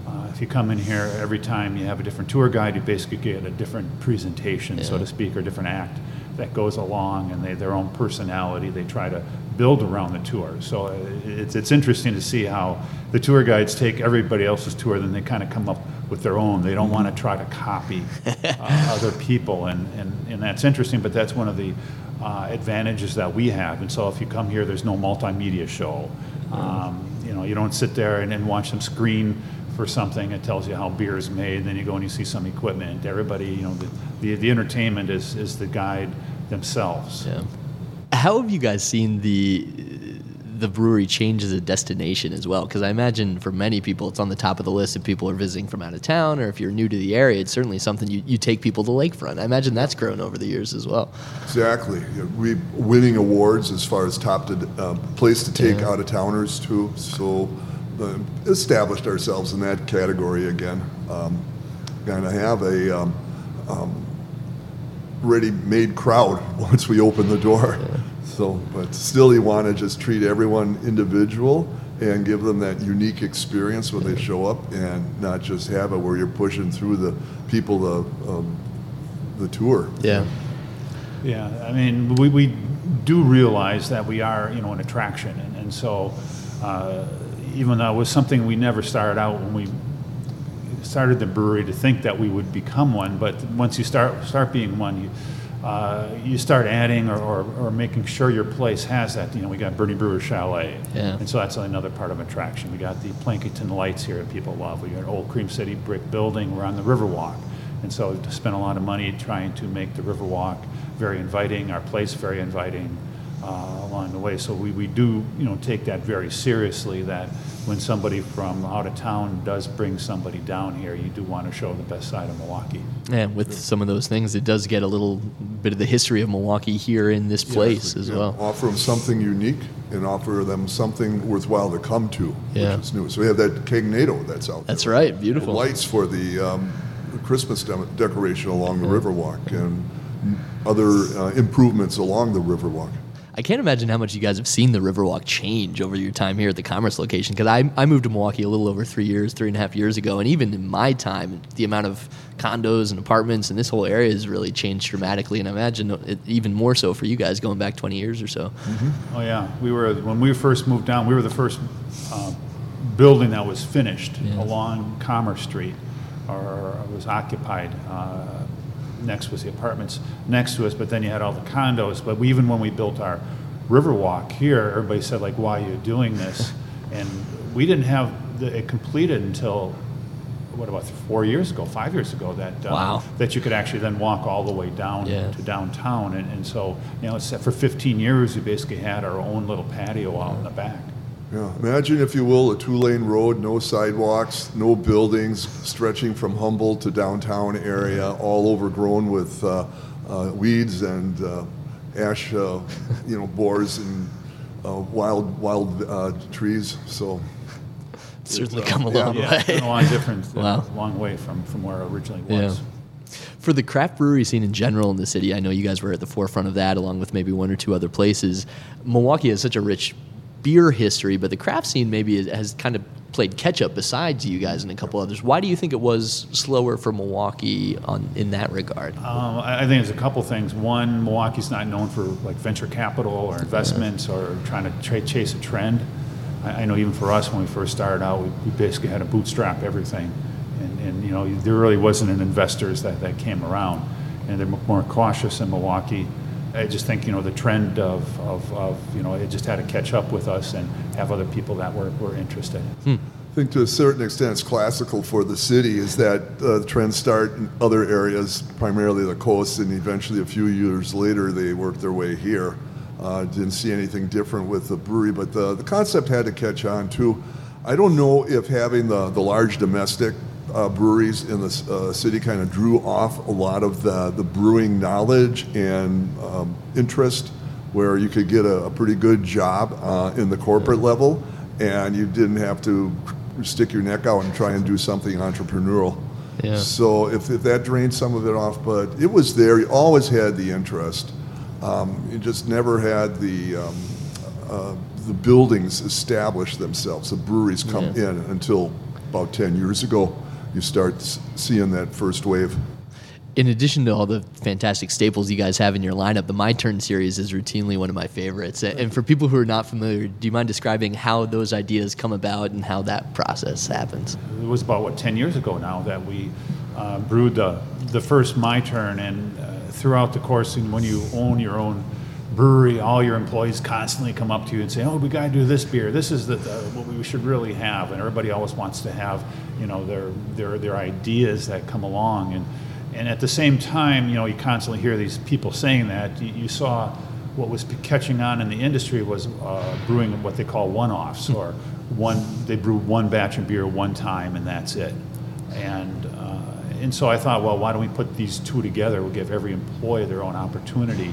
Uh, 0.08 0.28
If 0.34 0.42
you 0.42 0.48
come 0.48 0.72
in 0.72 0.78
here, 0.78 1.12
every 1.22 1.40
time 1.40 1.78
you 1.78 1.86
have 1.86 2.00
a 2.00 2.04
different 2.04 2.30
tour 2.30 2.50
guide, 2.50 2.76
you 2.76 2.82
basically 2.82 3.18
get 3.18 3.46
a 3.46 3.52
different 3.52 4.00
presentation, 4.00 4.84
so 4.84 4.98
to 4.98 5.06
speak, 5.06 5.36
or 5.36 5.42
different 5.42 5.70
act 5.70 6.00
that 6.38 6.54
goes 6.54 6.76
along, 6.78 7.32
and 7.32 7.42
they, 7.44 7.54
their 7.54 7.72
own 7.72 7.88
personality, 7.90 8.70
they 8.70 8.84
try 8.84 9.08
to 9.10 9.24
build 9.58 9.82
around 9.82 10.12
the 10.12 10.20
tour. 10.30 10.58
So 10.60 10.88
uh, 10.88 10.98
it's, 11.26 11.56
it's 11.56 11.72
interesting 11.72 12.14
to 12.14 12.22
see 12.22 12.44
how 12.44 12.82
the 13.14 13.20
tour 13.20 13.42
guides 13.44 13.74
take 13.76 14.02
everybody 14.02 14.44
else's 14.44 14.76
tour, 14.76 15.00
then 15.00 15.14
they 15.14 15.22
kind 15.22 15.42
of 15.44 15.50
come 15.50 15.70
up 15.70 15.80
with 16.10 16.24
their 16.24 16.38
own. 16.38 16.62
They 16.62 16.74
don't 16.74 16.90
want 16.90 17.14
to 17.14 17.22
try 17.22 17.38
to 17.38 17.46
copy 17.46 18.04
uh, 18.26 18.56
other 18.60 19.12
people, 19.20 19.66
and, 19.66 19.88
and, 20.00 20.28
and 20.30 20.42
that's 20.42 20.64
interesting, 20.64 21.02
but 21.02 21.14
that's 21.14 21.34
one 21.34 21.48
of 21.48 21.58
the 21.58 21.74
uh, 22.22 22.48
advantages 22.50 23.16
that 23.16 23.34
we 23.34 23.50
have. 23.50 23.82
And 23.82 23.92
so 23.92 24.08
if 24.08 24.22
you 24.22 24.28
come 24.28 24.50
here, 24.50 24.66
there's 24.66 24.86
no 24.86 24.96
multimedia 24.96 25.68
show. 25.68 26.10
Um, 26.52 27.10
you 27.26 27.34
know, 27.34 27.44
you 27.44 27.56
don't 27.56 27.74
sit 27.74 27.96
there 27.96 28.22
and, 28.22 28.34
and 28.34 28.48
watch 28.48 28.72
them 28.72 28.82
screen 28.82 29.42
for 29.76 29.86
something 29.86 30.30
that 30.30 30.44
tells 30.44 30.68
you 30.68 30.76
how 30.76 30.90
beer 30.90 31.18
is 31.18 31.30
made, 31.30 31.58
and 31.58 31.66
then 31.66 31.76
you 31.76 31.84
go 31.84 31.96
and 31.96 32.04
you 32.04 32.10
see 32.10 32.24
some 32.24 32.46
equipment. 32.46 33.06
Everybody, 33.06 33.46
you 33.46 33.64
know, 33.64 33.74
the, 33.74 33.90
the, 34.22 34.36
the 34.36 34.52
entertainment 34.52 35.10
is, 35.10 35.36
is 35.36 35.60
the 35.60 35.68
guide 35.68 36.10
themselves. 36.50 37.26
Yeah. 37.26 37.44
How 38.14 38.42
have 38.42 38.50
you 38.50 38.60
guys 38.60 38.84
seen 38.84 39.20
the 39.20 39.68
the 40.60 40.68
brewery 40.68 41.06
changes 41.06 41.52
a 41.52 41.60
destination 41.62 42.34
as 42.34 42.48
well? 42.48 42.66
Because 42.66 42.82
I 42.82 42.90
imagine 42.90 43.40
for 43.40 43.52
many 43.52 43.82
people, 43.82 44.08
it's 44.10 44.20
on 44.20 44.30
the 44.30 44.36
top 44.36 44.60
of 44.60 44.66
the 44.66 44.72
list 44.72 44.96
if 44.96 45.04
people 45.04 45.30
are 45.30 45.34
visiting 45.36 45.68
from 45.68 45.82
out 45.82 45.94
of 45.94 46.02
town, 46.02 46.40
or 46.40 46.48
if 46.48 46.60
you're 46.60 46.72
new 46.72 46.88
to 46.90 46.98
the 46.98 47.16
area, 47.16 47.42
it's 47.42 47.52
certainly 47.52 47.80
something 47.80 48.10
you, 48.10 48.24
you 48.26 48.38
take 48.38 48.62
people 48.62 48.84
to 48.86 48.92
lakefront. 48.92 49.40
I 49.40 49.44
imagine 49.46 49.74
that's 49.74 49.96
grown 49.96 50.20
over 50.22 50.38
the 50.38 50.46
years 50.46 50.74
as 50.74 50.88
well. 50.88 51.12
Exactly. 51.44 52.02
Yeah, 52.16 52.24
We 52.38 52.56
winning 52.74 53.16
awards 53.18 53.72
as 53.72 53.84
far 53.86 54.06
as 54.06 54.18
top 54.18 54.48
to 54.48 54.70
uh, 54.78 54.96
place 55.16 55.44
to 55.44 55.54
take 55.54 55.80
Yeah. 55.80 55.90
out 55.90 56.00
of 56.00 56.06
towners 56.06 56.60
too. 56.60 56.92
So 56.96 57.50
uh, 58.02 58.18
established 58.46 59.08
ourselves 59.08 59.54
in 59.54 59.60
that 59.62 59.88
category 59.88 60.48
again. 60.48 60.82
Um, 61.10 61.44
kind 62.06 62.26
of 62.26 62.32
have 62.34 62.62
a 62.62 62.98
um, 63.02 63.14
um, 63.68 64.06
ready-made 65.22 65.96
crowd 65.96 66.42
once 66.60 66.88
we 66.88 67.00
open 67.00 67.30
the 67.30 67.38
door. 67.38 67.78
So, 68.36 68.60
but 68.74 68.94
still, 68.94 69.34
you 69.34 69.42
want 69.42 69.66
to 69.66 69.74
just 69.74 70.02
treat 70.02 70.22
everyone 70.22 70.78
individual 70.84 71.70
and 72.02 72.26
give 72.26 72.42
them 72.42 72.60
that 72.60 72.82
unique 72.82 73.22
experience 73.22 73.94
when 73.94 74.04
they 74.04 74.22
show 74.22 74.46
up, 74.46 74.74
and 74.74 75.22
not 75.22 75.42
just 75.42 75.70
have 75.70 75.94
it 75.94 75.98
where 75.98 76.18
you're 76.18 76.28
pushing 76.28 76.70
through 76.70 76.98
the 76.98 77.16
people 77.48 77.80
the 77.80 78.30
um, 78.30 78.58
the 79.38 79.48
tour. 79.48 79.90
Yeah. 80.02 80.26
Yeah, 81.24 81.48
I 81.66 81.72
mean, 81.72 82.14
we, 82.16 82.30
we 82.30 82.54
do 83.06 83.24
realize 83.24 83.90
that 83.90 84.06
we 84.06 84.20
are, 84.22 84.52
you 84.54 84.62
know, 84.62 84.74
an 84.74 84.82
attraction, 84.82 85.40
and, 85.40 85.56
and 85.56 85.74
so 85.74 86.14
uh, 86.62 87.08
even 87.56 87.78
though 87.78 87.94
it 87.94 87.96
was 87.96 88.10
something 88.10 88.46
we 88.46 88.58
never 88.58 88.82
started 88.82 89.18
out 89.18 89.40
when 89.40 89.54
we 89.54 89.68
started 90.84 91.20
the 91.20 91.26
brewery 91.26 91.64
to 91.64 91.74
think 91.74 92.02
that 92.02 92.20
we 92.20 92.28
would 92.28 92.52
become 92.52 92.94
one, 92.94 93.18
but 93.18 93.42
once 93.52 93.78
you 93.78 93.86
start 93.86 94.26
start 94.26 94.52
being 94.52 94.78
one, 94.78 95.04
you 95.04 95.10
uh, 95.66 96.08
you 96.24 96.38
start 96.38 96.68
adding 96.68 97.10
or, 97.10 97.18
or, 97.20 97.44
or 97.60 97.72
making 97.72 98.06
sure 98.06 98.30
your 98.30 98.44
place 98.46 98.84
has 98.84 99.16
that. 99.16 99.34
You 99.36 99.42
know, 99.42 99.48
we 99.48 99.58
got 99.58 99.76
Bernie 99.76 99.96
Brewer 99.96 100.20
Chalet, 100.20 100.80
Yeah. 100.94 101.18
and 101.18 101.28
so 101.28 101.40
that's 101.40 101.58
another 101.58 101.90
part 101.90 102.12
of 102.12 102.20
attraction. 102.20 102.72
We 102.72 102.78
got 102.78 103.02
the 103.02 103.10
Plankinton 103.24 103.72
lights 103.72 104.04
here 104.04 104.18
that 104.18 104.30
people 104.32 104.54
love. 104.56 104.84
We 104.84 104.90
got 104.90 105.00
an 105.00 105.06
old 105.06 105.28
Cream 105.28 105.50
City 105.50 105.74
brick 105.74 106.12
building. 106.12 106.56
We're 106.56 106.66
on 106.66 106.76
the 106.76 106.84
Riverwalk, 106.84 107.36
and 107.82 107.92
so 107.92 108.12
we've 108.12 108.34
spent 108.34 108.54
a 108.54 108.60
lot 108.60 108.78
of 108.78 108.84
money 108.84 109.12
trying 109.18 109.54
to 109.56 109.66
make 109.66 109.96
the 109.96 110.04
Riverwalk 110.04 110.64
very 110.98 111.18
inviting, 111.18 111.72
our 111.72 111.82
place 111.82 112.14
very 112.14 112.40
inviting 112.40 112.96
along 113.50 114.12
the 114.12 114.20
way. 114.20 114.38
So 114.38 114.54
we, 114.54 114.72
we 114.72 114.88
do 114.88 115.24
you 115.38 115.46
know 115.46 115.58
take 115.62 115.86
that 115.86 116.02
very 116.02 116.32
seriously. 116.32 117.02
That 117.04 117.30
when 117.66 117.80
somebody 117.80 118.22
from 118.22 118.66
out 118.66 118.86
of 118.88 118.96
town 118.96 119.44
does 119.44 119.68
bring 119.68 119.98
somebody 119.98 120.38
down 120.40 120.76
here, 120.76 120.94
you 120.96 121.10
do 121.10 121.24
want 121.24 121.48
to 121.48 121.52
show 121.54 121.74
the 121.74 121.84
best 121.84 122.10
side 122.10 122.30
of 122.30 122.38
Milwaukee. 122.38 122.82
Yeah, 123.10 123.26
with 123.28 123.54
some 123.58 123.82
of 123.82 123.88
those 123.88 124.08
things, 124.08 124.36
it 124.36 124.44
does 124.44 124.68
get 124.68 124.84
a 124.84 124.88
little 124.88 125.18
bit 125.18 125.74
of 125.74 125.80
the 125.80 125.86
history 125.86 126.22
of 126.22 126.30
Milwaukee 126.30 126.78
here 126.78 127.10
in 127.10 127.28
this 127.28 127.44
place 127.44 127.96
as 127.96 128.10
Yeah, 128.10 128.18
well. 128.18 128.36
Offer 128.40 128.68
them 128.68 128.78
something 128.78 129.20
unique 129.22 129.60
and 129.92 130.06
offer 130.06 130.44
them 130.44 130.68
something 130.68 131.28
worthwhile 131.28 131.72
to 131.72 131.80
come 131.80 132.10
to, 132.10 132.36
Yeah. 132.54 132.76
which 132.76 132.86
is 132.86 132.94
new. 132.94 133.10
So 133.10 133.22
we 133.22 133.28
have 133.28 133.38
that 133.38 133.66
Kegnado 133.66 134.26
that's 134.28 134.50
out 134.50 134.68
That's 134.68 134.84
there. 134.84 134.94
right, 134.94 135.20
beautiful. 135.20 135.54
The 135.54 135.60
lights 135.60 135.84
for 135.84 136.06
the 136.06 136.40
um, 136.40 136.72
Christmas 137.24 137.64
dem- 137.64 137.88
decoration 137.96 138.50
along 138.52 138.82
the 138.82 138.88
Riverwalk 138.88 139.52
and 139.52 139.84
other 140.66 140.88
uh, 141.20 141.32
improvements 141.36 141.98
along 141.98 142.34
the 142.34 142.40
Riverwalk. 142.42 142.92
I 143.38 143.42
can't 143.42 143.60
imagine 143.60 143.90
how 143.90 143.98
much 143.98 144.14
you 144.16 144.22
guys 144.22 144.38
have 144.38 144.48
seen 144.48 144.72
the 144.72 144.80
Riverwalk 144.80 145.26
change 145.26 145.82
over 145.82 145.94
your 145.98 146.12
time 146.12 146.38
here 146.38 146.48
at 146.50 146.56
the 146.56 146.64
Commerce 146.64 146.98
location. 146.98 147.34
Because 147.36 147.48
I, 147.48 147.70
I 147.76 147.86
moved 147.86 148.04
to 148.04 148.10
Milwaukee 148.10 148.44
a 148.44 148.48
little 148.48 148.70
over 148.70 148.86
three 148.86 149.04
years, 149.04 149.34
three 149.34 149.50
and 149.50 149.58
a 149.58 149.60
half 149.60 149.76
years 149.76 149.98
ago, 149.98 150.20
and 150.20 150.28
even 150.30 150.54
in 150.54 150.66
my 150.70 150.94
time, 150.94 151.42
the 151.56 151.66
amount 151.66 151.88
of 151.88 152.08
condos 152.38 152.92
and 152.92 153.00
apartments 153.00 153.50
in 153.50 153.58
this 153.58 153.68
whole 153.68 153.86
area 153.86 154.10
has 154.10 154.26
really 154.30 154.52
changed 154.52 154.90
dramatically. 154.90 155.40
And 155.42 155.50
I 155.50 155.52
imagine 155.52 155.92
it 156.08 156.20
even 156.26 156.54
more 156.54 156.76
so 156.76 156.94
for 156.94 157.08
you 157.08 157.18
guys 157.18 157.42
going 157.42 157.58
back 157.60 157.76
20 157.76 157.98
years 157.98 158.22
or 158.22 158.28
so. 158.28 158.54
Oh 159.14 159.20
yeah, 159.20 159.52
we 159.62 159.70
were 159.70 159.94
when 159.96 160.22
we 160.22 160.34
first 160.34 160.66
moved 160.66 160.86
down. 160.86 161.06
We 161.06 161.14
were 161.14 161.22
the 161.22 161.30
first 161.30 161.60
uh, 162.14 162.34
building 162.96 163.32
that 163.32 163.46
was 163.46 163.66
finished 163.66 164.14
Yeah. 164.22 164.42
along 164.42 164.98
Commerce 165.02 165.42
Street, 165.42 165.76
or 166.30 166.78
was 166.94 167.06
occupied. 167.06 167.72
Uh, 167.90 168.44
next 169.06 169.32
was 169.32 169.44
the 169.44 169.50
apartments 169.50 170.00
next 170.28 170.56
to 170.56 170.66
us, 170.66 170.74
but 170.74 170.90
then 170.90 171.04
you 171.04 171.10
had 171.10 171.22
all 171.22 171.32
the 171.34 171.42
condos. 171.50 172.04
But 172.04 172.18
we, 172.18 172.30
even 172.30 172.48
when 172.48 172.60
we 172.60 172.70
built 172.70 173.00
our 173.00 173.20
Riverwalk 173.70 174.32
here, 174.34 174.70
everybody 174.70 175.02
said 175.02 175.22
like, 175.22 175.36
"Why 175.36 175.62
are 175.62 175.68
you 175.70 175.76
doing 175.78 176.18
this?" 176.18 176.52
and 176.92 177.08
we 177.56 177.66
didn't 177.66 177.86
have 177.86 178.40
the, 178.40 178.58
it 178.58 178.68
completed 178.68 179.22
until 179.22 179.74
what 180.56 180.70
about 180.70 180.84
four 181.08 181.26
years 181.26 181.52
ago, 181.52 181.66
five 181.66 181.94
years 181.94 182.14
ago 182.14 182.32
that 182.34 182.54
uh, 182.66 182.70
Wow. 182.72 183.04
that 183.18 183.36
you 183.36 183.42
could 183.42 183.52
actually 183.52 183.80
then 183.80 184.00
walk 184.00 184.26
all 184.26 184.44
the 184.46 184.54
way 184.54 184.70
down 184.70 185.06
Yeah. 185.06 185.30
to 185.32 185.42
downtown, 185.42 186.14
and, 186.14 186.32
and 186.32 186.46
so 186.48 186.78
you 187.02 187.10
know, 187.10 187.16
it's, 187.18 187.32
for 187.32 187.52
15 187.52 188.00
years 188.00 188.36
we 188.36 188.42
basically 188.42 188.78
had 188.78 189.04
our 189.04 189.18
own 189.20 189.48
little 189.48 189.66
patio 189.66 190.20
out 190.22 190.36
in 190.38 190.44
the 190.44 190.50
back. 190.52 190.80
Yeah, 191.34 191.52
imagine, 191.60 192.00
if 192.02 192.14
you 192.14 192.24
will, 192.24 192.52
a 192.52 192.58
two-lane 192.58 193.04
road, 193.04 193.40
no 193.40 193.58
sidewalks, 193.60 194.54
no 194.56 194.76
buildings, 194.76 195.48
stretching 195.68 196.14
from 196.14 196.38
Humboldt 196.38 196.82
to 196.82 196.92
downtown 196.92 197.58
area, 197.58 198.14
all 198.14 198.50
overgrown 198.54 199.10
with 199.10 199.44
uh, 199.44 199.66
uh, 200.08 200.32
weeds 200.36 200.84
and 200.84 201.20
uh, 201.24 201.44
ash, 201.98 202.32
uh, 202.34 202.60
you 203.08 203.18
know, 203.20 203.26
boars 203.28 203.80
and 203.80 204.08
uh, 204.64 204.74
wild, 204.76 205.38
wild 205.40 205.84
uh, 205.84 206.12
trees. 206.32 206.78
So, 206.86 207.20
Certainly 208.26 208.64
uh, 208.64 208.68
come 208.68 208.86
a 208.86 208.92
yeah. 208.92 209.06
long 209.06 209.16
Yeah, 209.18 209.34
it's 209.36 209.48
way. 209.48 209.56
been 209.56 209.64
a 209.64 209.68
long 209.68 209.88
difference, 209.88 210.34
Wow. 210.36 210.64
a 210.72 210.78
long 210.78 211.00
way 211.00 211.18
from, 211.18 211.44
from 211.44 211.64
where 211.64 211.82
it 211.82 211.86
originally 211.92 212.24
Yeah. 212.30 212.44
was. 212.46 212.62
For 213.40 213.52
the 213.54 213.64
craft 213.64 213.98
brewery 213.98 214.24
scene 214.24 214.44
in 214.44 214.54
general 214.54 214.90
in 214.92 214.98
the 214.98 215.06
city, 215.06 215.34
I 215.34 215.40
know 215.40 215.50
you 215.52 215.64
guys 215.64 215.82
were 215.82 215.92
at 215.94 216.00
the 216.00 216.08
forefront 216.08 216.48
of 216.48 216.54
that, 216.56 216.78
along 216.78 217.00
with 217.00 217.14
maybe 217.14 217.32
one 217.32 217.50
or 217.52 217.56
two 217.56 217.74
other 217.74 217.90
places. 217.90 218.46
Milwaukee 218.84 219.30
has 219.30 219.42
such 219.42 219.56
a 219.56 219.62
rich 219.62 219.94
beer 220.46 220.70
history, 220.70 221.18
but 221.18 221.32
the 221.32 221.36
craft 221.36 221.66
scene 221.66 221.90
maybe 221.90 222.30
has 222.30 222.54
kind 222.54 222.76
of 222.76 222.84
played 223.12 223.36
catch 223.36 223.64
up 223.64 223.74
besides 223.74 224.28
you 224.28 224.38
guys 224.38 224.62
and 224.62 224.72
a 224.72 224.76
couple 224.76 225.00
others. 225.00 225.24
Why 225.24 225.40
do 225.40 225.48
you 225.48 225.56
think 225.56 225.74
it 225.74 225.80
was 225.82 226.28
slower 226.34 226.78
for 226.78 226.92
Milwaukee 226.92 227.80
on 227.80 228.08
in 228.16 228.30
that 228.32 228.52
regard? 228.52 228.96
Um, 228.98 229.40
I, 229.40 229.62
think 229.62 229.84
there's 229.84 229.90
a 229.90 230.00
couple 230.00 230.22
things. 230.22 230.54
One, 230.54 231.04
Milwaukee's 231.04 231.50
not 231.50 231.66
known 231.66 231.90
for 231.90 232.04
like 232.04 232.36
venture 232.36 232.68
capital 232.68 233.12
or 233.12 233.40
investments 233.40 234.08
or 234.08 234.38
trying 234.46 234.66
to 234.66 234.84
tra- 234.88 235.02
chase 235.02 235.34
a 235.34 235.40
trend. 235.40 235.82
I, 236.44 236.62
I 236.62 236.66
know 236.66 236.76
even 236.76 236.94
for 236.94 237.12
us 237.12 237.32
when 237.32 237.42
we 237.42 237.48
first 237.48 237.72
started 237.72 238.04
out, 238.06 238.22
we, 238.22 238.30
we 238.30 238.52
basically 238.52 238.90
had 238.90 239.00
to 239.00 239.06
bootstrap 239.06 239.64
everything, 239.64 240.14
and, 240.60 240.80
and 240.82 241.04
you 241.04 241.10
know 241.10 241.28
there 241.40 241.56
really 241.56 241.78
wasn't 241.78 242.12
an 242.12 242.22
investors 242.22 242.84
that, 242.84 243.02
that 243.02 243.18
came 243.18 243.44
around, 243.44 243.82
and 244.28 244.40
they're 244.40 244.46
more 244.46 244.84
cautious 244.84 245.42
in 245.42 245.50
Milwaukee. 245.50 246.06
I 246.56 246.68
just 246.68 246.86
think 246.86 247.06
you 247.06 247.12
know 247.12 247.22
the 247.22 247.32
trend 247.32 247.80
of, 247.80 248.20
of, 248.22 248.54
of 248.54 248.96
you 248.96 249.04
know 249.04 249.16
it 249.16 249.28
just 249.30 249.46
had 249.46 249.58
to 249.58 249.64
catch 249.64 249.94
up 249.94 250.12
with 250.12 250.28
us 250.28 250.54
and 250.54 250.70
have 250.96 251.12
other 251.12 251.26
people 251.26 251.56
that 251.56 251.74
were, 251.74 251.90
were 251.92 252.16
interested. 252.16 252.62
I 252.88 253.36
think 253.36 253.52
to 253.52 253.64
a 253.64 253.68
certain 253.68 254.02
extent 254.02 254.32
it's 254.32 254.44
classical 254.44 255.04
for 255.04 255.26
the 255.26 255.36
city 255.36 255.78
is 255.78 255.98
that 255.98 256.22
uh, 256.42 256.66
trends 256.66 256.96
start 256.96 257.34
in 257.34 257.50
other 257.60 257.84
areas, 257.84 258.44
primarily 258.58 259.04
the 259.04 259.16
coast, 259.16 259.60
and 259.60 259.74
eventually 259.74 260.22
a 260.22 260.26
few 260.26 260.48
years 260.48 260.94
later 260.94 261.34
they 261.34 261.54
work 261.54 261.76
their 261.78 261.92
way 261.92 262.16
here. 262.16 262.56
Uh, 262.98 263.26
didn't 263.26 263.52
see 263.52 263.74
anything 263.74 264.08
different 264.08 264.48
with 264.48 264.70
the 264.70 264.78
brewery, 264.78 265.12
but 265.12 265.34
the, 265.34 265.54
the 265.54 265.64
concept 265.64 266.08
had 266.08 266.26
to 266.26 266.32
catch 266.32 266.64
on 266.64 266.88
too. 266.88 267.22
I 267.66 267.76
don't 267.76 267.98
know 267.98 268.26
if 268.26 268.48
having 268.48 268.88
the, 268.88 269.10
the 269.10 269.22
large 269.22 269.58
domestic 269.58 270.16
uh, 270.56 270.70
breweries 270.70 271.24
in 271.30 271.42
the 271.42 271.64
uh, 271.70 271.92
city 271.94 272.20
kind 272.20 272.40
of 272.42 272.50
drew 272.52 272.80
off 272.80 273.28
a 273.28 273.32
lot 273.32 273.62
of 273.62 273.84
the, 273.84 274.10
the 274.12 274.24
brewing 274.24 274.80
knowledge 274.80 275.44
and 275.54 276.18
um, 276.22 276.56
interest 276.78 277.28
where 277.74 277.98
you 277.98 278.08
could 278.08 278.30
get 278.30 278.46
a, 278.46 278.64
a 278.64 278.70
pretty 278.72 278.96
good 278.96 279.22
job 279.22 279.78
uh, 279.84 280.14
in 280.16 280.30
the 280.30 280.38
corporate 280.38 280.80
level 280.80 281.22
and 281.60 281.94
you 281.94 282.06
didn't 282.08 282.38
have 282.38 282.62
to 282.62 282.90
stick 283.44 283.74
your 283.74 283.82
neck 283.82 284.06
out 284.06 284.24
and 284.24 284.34
try 284.34 284.54
and 284.54 284.66
do 284.66 284.78
something 284.78 285.18
entrepreneurial. 285.18 286.02
Yeah. 286.42 286.58
So 286.58 287.10
if, 287.10 287.30
if 287.30 287.44
that 287.44 287.64
drained 287.64 287.94
some 287.94 288.16
of 288.16 288.26
it 288.26 288.34
off, 288.34 288.64
but 288.64 288.90
it 289.02 289.12
was 289.12 289.36
there. 289.36 289.60
You 289.60 289.68
always 289.68 290.08
had 290.08 290.38
the 290.38 290.52
interest. 290.52 291.12
Um, 291.62 292.08
you 292.10 292.18
just 292.18 292.48
never 292.48 292.80
had 292.80 293.18
the 293.20 293.58
um, 293.58 293.76
uh, 294.50 294.76
the 295.08 295.14
buildings 295.14 295.82
establish 295.82 296.58
themselves. 296.58 297.10
The 297.10 297.16
breweries 297.16 297.64
come 297.64 297.86
Yeah. 297.96 298.10
in 298.10 298.20
until 298.30 298.72
about 299.10 299.34
ten 299.34 299.56
years 299.56 299.82
ago. 299.84 300.16
You 300.56 300.62
start 300.62 301.02
seeing 301.36 301.72
that 301.72 301.94
first 301.94 302.26
wave. 302.26 302.56
In 303.36 303.48
addition 303.48 303.84
to 303.86 303.92
all 303.92 304.06
the 304.06 304.22
fantastic 304.42 304.90
staples 304.90 305.30
you 305.30 305.36
guys 305.36 305.58
have 305.58 305.76
in 305.76 305.84
your 305.84 305.92
lineup, 305.92 306.28
the 306.28 306.34
My 306.34 306.54
Turn 306.54 306.80
series 306.80 307.20
is 307.20 307.34
routinely 307.34 307.78
one 307.78 307.90
of 307.90 307.96
my 307.96 308.08
favorites. 308.08 308.64
And 308.64 308.94
for 308.94 309.04
people 309.04 309.28
who 309.28 309.36
are 309.36 309.46
not 309.46 309.66
familiar, 309.66 310.08
do 310.08 310.26
you 310.26 310.32
mind 310.32 310.48
describing 310.48 310.94
how 310.94 311.26
those 311.26 311.52
ideas 311.52 311.94
come 311.94 312.14
about 312.14 312.52
and 312.52 312.64
how 312.64 312.84
that 312.84 313.14
process 313.14 313.68
happens? 313.68 314.16
It 314.42 314.48
was 314.48 314.62
about 314.62 314.82
what 314.82 314.98
10 314.98 315.18
years 315.18 315.36
ago 315.36 315.58
now 315.58 315.82
that 315.82 316.06
we 316.06 316.32
uh, 316.78 317.00
brewed 317.00 317.36
the 317.36 317.62
the 317.92 318.00
first 318.00 318.38
My 318.38 318.62
Turn, 318.62 319.00
and 319.00 319.38
uh, 319.38 319.60
throughout 319.72 320.14
the 320.14 320.20
course, 320.20 320.56
and 320.56 320.72
when 320.72 320.84
you 320.84 321.04
own 321.14 321.38
your 321.38 321.60
own 321.60 321.84
brewery, 322.36 322.80
all 322.80 323.02
your 323.02 323.16
employees 323.16 323.60
constantly 323.60 324.14
come 324.14 324.32
up 324.32 324.46
to 324.48 324.56
you 324.56 324.62
and 324.62 324.72
say, 324.72 324.84
"Oh, 324.84 324.98
we 324.98 325.10
got 325.10 325.28
to 325.28 325.30
do 325.30 325.46
this 325.46 325.64
beer. 325.64 325.92
This 325.92 326.12
is 326.12 326.28
the, 326.28 326.36
the 326.36 326.62
what 326.74 326.86
we 326.88 327.04
should 327.04 327.24
really 327.24 327.54
have." 327.54 327.92
And 327.92 328.00
everybody 328.00 328.32
always 328.32 328.54
wants 328.54 328.82
to 328.82 328.92
have, 328.92 329.24
you 329.60 329.68
know, 329.68 329.86
their 329.86 330.10
their 330.36 330.58
their 330.58 330.76
ideas 330.76 331.48
that 331.48 331.68
come 331.68 331.84
along, 331.84 332.34
and 332.34 332.46
and 332.94 333.08
at 333.08 333.20
the 333.20 333.28
same 333.28 333.58
time, 333.58 334.10
you 334.10 334.16
know, 334.16 334.26
you 334.26 334.36
constantly 334.36 334.82
hear 334.82 334.98
these 334.98 335.18
people 335.20 335.52
saying 335.52 335.88
that. 335.88 336.22
You, 336.22 336.34
you 336.34 336.48
saw 336.48 336.90
what 337.36 337.50
was 337.50 337.66
catching 337.84 338.22
on 338.22 338.42
in 338.42 338.50
the 338.50 338.62
industry 338.62 339.02
was 339.02 339.28
uh, 339.28 339.78
brewing 339.88 340.24
what 340.24 340.38
they 340.38 340.46
call 340.46 340.70
one-offs, 340.70 341.30
or 341.30 341.54
one 341.96 342.24
they 342.46 342.56
brew 342.56 342.78
one 342.78 343.10
batch 343.10 343.38
of 343.38 343.48
beer 343.48 343.68
one 343.68 343.94
time 343.94 344.36
and 344.36 344.46
that's 344.46 344.76
it. 344.76 344.94
And 345.54 346.06
uh, 346.06 346.42
and 346.82 346.94
so 346.94 347.10
I 347.10 347.18
thought, 347.18 347.44
well, 347.44 347.58
why 347.58 347.72
don't 347.72 347.82
we 347.82 347.88
put 347.88 348.16
these 348.16 348.40
two 348.40 348.62
together? 348.62 349.02
We'll 349.02 349.12
give 349.12 349.32
every 349.32 349.54
employee 349.54 350.06
their 350.06 350.24
own 350.24 350.36
opportunity 350.36 351.12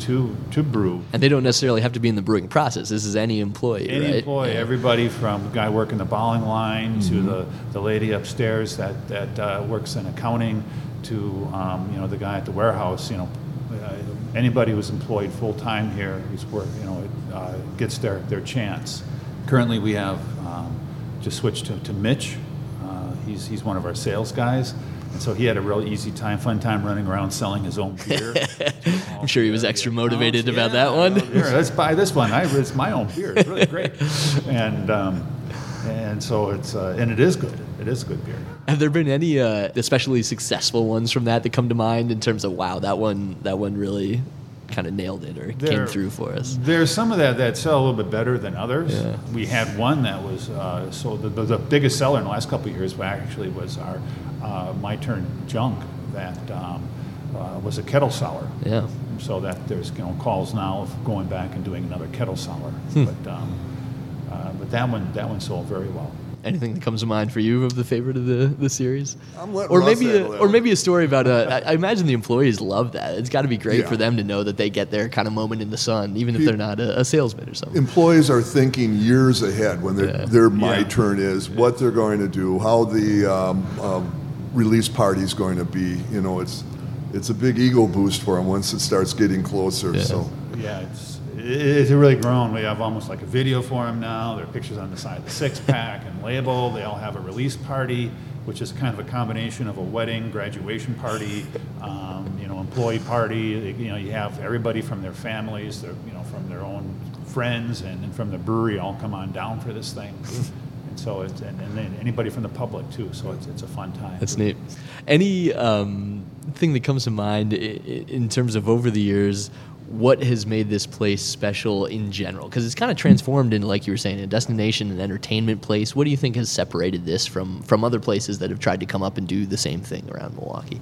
to 0.00 0.36
to 0.52 0.62
brew. 0.62 1.02
And 1.12 1.22
they 1.22 1.28
don't 1.28 1.42
necessarily 1.42 1.80
have 1.82 1.92
to 1.94 2.00
be 2.00 2.08
in 2.08 2.14
the 2.16 2.22
brewing 2.22 2.48
process. 2.48 2.88
This 2.88 3.04
is 3.04 3.16
any 3.16 3.40
employee, 3.40 3.88
Any 3.88 4.04
right? 4.04 4.14
employee, 4.16 4.52
Yeah. 4.52 4.60
everybody 4.60 5.08
from 5.08 5.44
the 5.44 5.50
guy 5.50 5.68
working 5.68 5.98
the 5.98 6.04
bowling 6.04 6.42
line 6.46 7.00
to 7.02 7.20
the, 7.22 7.46
the 7.72 7.80
lady 7.80 8.12
upstairs 8.12 8.76
that, 8.76 9.08
that 9.08 9.38
uh, 9.38 9.62
works 9.68 9.96
in 9.96 10.06
accounting 10.06 10.62
to 11.04 11.48
um, 11.52 11.90
you 11.92 12.00
know 12.00 12.06
the 12.06 12.16
guy 12.16 12.36
at 12.38 12.44
the 12.44 12.52
warehouse. 12.52 13.10
You 13.10 13.18
know, 13.18 13.28
uh, 13.82 13.94
anybody 14.34 14.72
who's 14.72 14.90
employed 14.90 15.30
full 15.32 15.54
time 15.54 15.90
here 15.92 16.18
who's 16.30 16.44
work, 16.46 16.66
you 16.80 16.84
know, 16.86 17.08
uh, 17.32 17.54
gets 17.76 17.98
their, 17.98 18.18
their 18.20 18.40
chance. 18.40 19.02
Currently, 19.46 19.78
we 19.78 19.92
have 19.94 20.18
um, 20.46 20.78
just 21.20 21.36
switched 21.38 21.66
to, 21.66 21.78
to 21.80 21.92
Mitch. 21.92 22.36
Uh, 22.82 23.12
he's 23.26 23.46
he's 23.46 23.62
one 23.64 23.76
of 23.76 23.84
our 23.86 23.94
sales 23.94 24.32
guys. 24.32 24.74
And 25.14 25.22
so 25.22 25.32
he 25.32 25.44
had 25.44 25.56
a 25.56 25.60
real 25.60 25.86
easy 25.86 26.10
time, 26.10 26.38
fun 26.38 26.58
time 26.58 26.84
running 26.84 27.06
around 27.06 27.30
selling 27.30 27.62
his 27.62 27.78
own 27.78 27.96
beer. 28.08 28.34
I'm 29.20 29.28
sure 29.28 29.44
he 29.44 29.50
was 29.52 29.62
extra 29.62 29.92
motivated 29.92 30.48
about 30.48 30.72
that 30.72 30.92
one. 30.92 31.14
Here, 31.14 31.44
let's 31.44 31.70
buy 31.70 31.94
this 31.94 32.12
one. 32.12 32.32
I, 32.32 32.52
it's 32.58 32.74
my 32.74 32.90
own 32.90 33.06
beer. 33.06 33.32
It's 33.36 33.48
really 33.48 33.66
great. 33.66 33.92
And 34.48 34.90
um, 34.90 35.26
and 35.86 36.22
so 36.22 36.50
it's 36.50 36.74
uh, 36.74 36.96
and 36.98 37.12
it 37.12 37.20
is 37.20 37.36
good. 37.36 37.58
It 37.80 37.86
is 37.86 38.02
good 38.02 38.24
beer. 38.24 38.38
Have 38.66 38.78
there 38.80 38.90
been 38.90 39.08
any 39.08 39.38
uh, 39.38 39.70
especially 39.76 40.22
successful 40.22 40.86
ones 40.86 41.12
from 41.12 41.24
that 41.24 41.44
that 41.44 41.52
come 41.52 41.68
to 41.68 41.74
mind 41.74 42.10
in 42.10 42.20
terms 42.20 42.44
of 42.44 42.52
wow, 42.52 42.80
that 42.80 42.98
one 42.98 43.36
that 43.42 43.58
one 43.58 43.76
really 43.76 44.20
kind 44.68 44.86
of 44.86 44.94
nailed 44.94 45.24
it 45.24 45.38
or 45.38 45.52
came 45.52 45.86
through 45.86 46.10
for 46.10 46.32
us? 46.32 46.56
There's 46.60 46.90
some 46.90 47.12
of 47.12 47.18
that 47.18 47.36
that 47.38 47.56
sell 47.56 47.78
a 47.78 47.82
little 47.84 48.02
bit 48.02 48.10
better 48.10 48.38
than 48.38 48.54
others. 48.56 48.94
Yeah. 48.94 49.16
We 49.32 49.46
had 49.46 49.76
one 49.78 50.02
that 50.02 50.22
was 50.22 50.50
uh, 50.50 50.90
so 50.90 51.16
the, 51.16 51.28
the, 51.28 51.44
the 51.44 51.58
biggest 51.58 51.98
seller 51.98 52.18
in 52.18 52.24
the 52.24 52.30
last 52.30 52.48
couple 52.48 52.70
of 52.70 52.76
years 52.76 52.98
actually 52.98 53.48
was 53.48 53.78
our 53.78 54.00
uh, 54.42 54.74
My 54.80 54.96
Turn 54.96 55.26
Junk 55.46 55.82
that 56.12 56.50
um, 56.50 56.88
uh, 57.36 57.60
was 57.62 57.78
a 57.78 57.82
kettle 57.82 58.10
sour. 58.10 58.48
Yeah. 58.64 58.86
So 59.18 59.40
that 59.40 59.68
there's 59.68 59.90
you 59.90 59.98
know 59.98 60.16
calls 60.18 60.54
now 60.54 60.80
of 60.80 61.04
going 61.04 61.26
back 61.26 61.54
and 61.54 61.64
doing 61.64 61.84
another 61.84 62.08
kettle 62.08 62.36
sour. 62.36 62.70
Hmm. 62.70 63.04
But 63.04 63.30
um, 63.30 63.58
uh, 64.30 64.52
but 64.52 64.70
that 64.70 64.88
one 64.88 65.12
that 65.12 65.28
one 65.28 65.40
sold 65.40 65.66
very 65.66 65.88
well. 65.88 66.12
Anything 66.44 66.74
that 66.74 66.82
comes 66.82 67.00
to 67.00 67.06
mind 67.06 67.32
for 67.32 67.40
you 67.40 67.64
of 67.64 67.74
the 67.74 67.84
favorite 67.84 68.16
of 68.18 68.26
the, 68.26 68.46
the 68.46 68.68
series? 68.68 69.16
I'm 69.38 69.54
or 69.56 69.80
Russ 69.80 69.98
maybe 69.98 70.10
a, 70.18 70.26
or 70.38 70.48
maybe 70.48 70.70
a 70.72 70.76
story 70.76 71.04
about 71.06 71.26
uh, 71.26 71.60
I 71.64 71.70
I 71.70 71.72
imagine 71.72 72.06
the 72.06 72.12
employees 72.12 72.60
love 72.60 72.92
that. 72.92 73.14
It's 73.18 73.30
got 73.30 73.42
to 73.42 73.48
be 73.48 73.56
great 73.56 73.80
Yeah. 73.80 73.88
for 73.88 73.96
them 73.96 74.16
to 74.18 74.24
know 74.24 74.42
that 74.42 74.56
they 74.58 74.68
get 74.68 74.90
their 74.90 75.08
kind 75.08 75.26
of 75.26 75.32
moment 75.32 75.62
in 75.62 75.70
the 75.70 75.78
sun, 75.78 76.16
even 76.16 76.36
if 76.36 76.44
they're 76.44 76.56
not 76.56 76.80
a, 76.80 77.00
a 77.00 77.04
salesman 77.04 77.48
or 77.48 77.54
something. 77.54 77.76
Employees 77.78 78.28
are 78.28 78.42
thinking 78.42 78.94
years 78.96 79.42
ahead 79.42 79.82
when 79.82 79.96
their, 79.96 80.06
Yeah. 80.06 80.24
their 80.26 80.50
my 80.50 80.78
Yeah. 80.78 80.84
turn 80.88 81.18
is, 81.18 81.48
what 81.48 81.78
they're 81.78 81.90
going 81.90 82.18
to 82.20 82.28
do, 82.28 82.58
how 82.58 82.84
the 82.84 83.24
um, 83.26 83.80
um, 83.80 84.12
release 84.52 84.88
party 84.88 85.22
is 85.22 85.32
going 85.34 85.56
to 85.56 85.64
be. 85.64 85.98
You 86.12 86.20
know, 86.20 86.40
it's 86.40 86.62
it's 87.14 87.30
a 87.30 87.34
big 87.34 87.58
ego 87.58 87.86
boost 87.86 88.22
for 88.22 88.38
him 88.38 88.46
once 88.46 88.72
it 88.72 88.80
starts 88.80 89.12
getting 89.12 89.42
closer. 89.42 89.94
Yeah. 89.94 90.02
So 90.02 90.30
Yeah, 90.56 90.80
it's 90.80 91.20
it's 91.36 91.90
really 91.90 92.16
grown. 92.16 92.52
We 92.52 92.62
have 92.62 92.80
almost 92.80 93.08
like 93.08 93.22
a 93.22 93.26
video 93.26 93.60
for 93.62 93.86
him 93.86 94.00
now. 94.00 94.34
There 94.34 94.44
are 94.44 94.52
pictures 94.52 94.78
on 94.78 94.90
the 94.90 94.96
side 94.96 95.18
of 95.18 95.24
the 95.24 95.30
six 95.30 95.60
pack 95.66 96.04
and 96.06 96.22
label. 96.22 96.70
They 96.70 96.82
all 96.82 96.96
have 96.96 97.16
a 97.16 97.20
release 97.20 97.56
party, 97.56 98.10
which 98.44 98.60
is 98.60 98.72
kind 98.72 98.98
of 98.98 99.04
a 99.04 99.08
combination 99.08 99.68
of 99.68 99.78
a 99.78 99.82
wedding, 99.82 100.30
graduation 100.30 100.94
party, 100.94 101.46
um, 101.82 102.38
you 102.40 102.48
know, 102.48 102.60
employee 102.60 102.98
party. 102.98 103.74
You 103.78 103.88
know, 103.88 103.96
you 103.96 104.10
have 104.12 104.40
everybody 104.40 104.80
from 104.80 105.02
their 105.02 105.12
families, 105.12 105.82
their 105.82 105.92
you 106.06 106.12
know, 106.12 106.22
from 106.24 106.48
their 106.48 106.62
own 106.62 106.98
friends, 107.26 107.82
and, 107.82 108.02
and 108.04 108.14
from 108.14 108.30
the 108.30 108.38
brewery 108.38 108.78
all 108.78 108.96
come 109.00 109.14
on 109.14 109.32
down 109.32 109.60
for 109.60 109.72
this 109.72 109.92
thing. 109.92 110.14
And 110.94 111.00
so 111.00 111.22
it's 111.22 111.40
and, 111.40 111.60
and 111.60 111.76
then 111.76 111.96
anybody 112.00 112.30
from 112.30 112.44
the 112.44 112.48
public 112.48 112.88
too. 112.92 113.12
So 113.12 113.32
it's 113.32 113.46
it's 113.48 113.62
a 113.62 113.66
fun 113.66 113.92
time. 113.94 114.20
That's 114.20 114.36
neat. 114.36 114.56
Any 115.08 115.52
um, 115.52 116.24
thing 116.54 116.72
that 116.74 116.84
comes 116.84 117.04
to 117.04 117.10
mind 117.10 117.52
i- 117.54 117.56
i- 117.56 118.04
in 118.08 118.28
terms 118.28 118.54
of 118.54 118.68
over 118.68 118.90
the 118.90 119.00
years, 119.00 119.50
what 119.88 120.22
has 120.22 120.46
made 120.46 120.68
this 120.70 120.86
place 120.86 121.22
special 121.22 121.86
in 121.86 122.10
general? 122.10 122.48
Because 122.48 122.64
it's 122.66 122.74
kind 122.74 122.90
of 122.90 122.96
transformed 122.96 123.52
into, 123.54 123.66
like 123.66 123.86
you 123.86 123.92
were 123.92 123.96
saying, 123.98 124.18
a 124.20 124.26
destination, 124.26 124.90
an 124.90 125.00
entertainment 125.00 125.60
place. 125.62 125.94
What 125.94 126.04
do 126.04 126.10
you 126.10 126.16
think 126.16 126.36
has 126.36 126.50
separated 126.50 127.04
this 127.04 127.26
from 127.26 127.62
from 127.62 127.84
other 127.84 128.00
places 128.00 128.38
that 128.38 128.50
have 128.50 128.58
tried 128.60 128.80
to 128.80 128.86
come 128.86 129.02
up 129.02 129.18
and 129.18 129.26
do 129.28 129.46
the 129.46 129.56
same 129.58 129.80
thing 129.80 130.04
around 130.10 130.34
Milwaukee? 130.36 130.80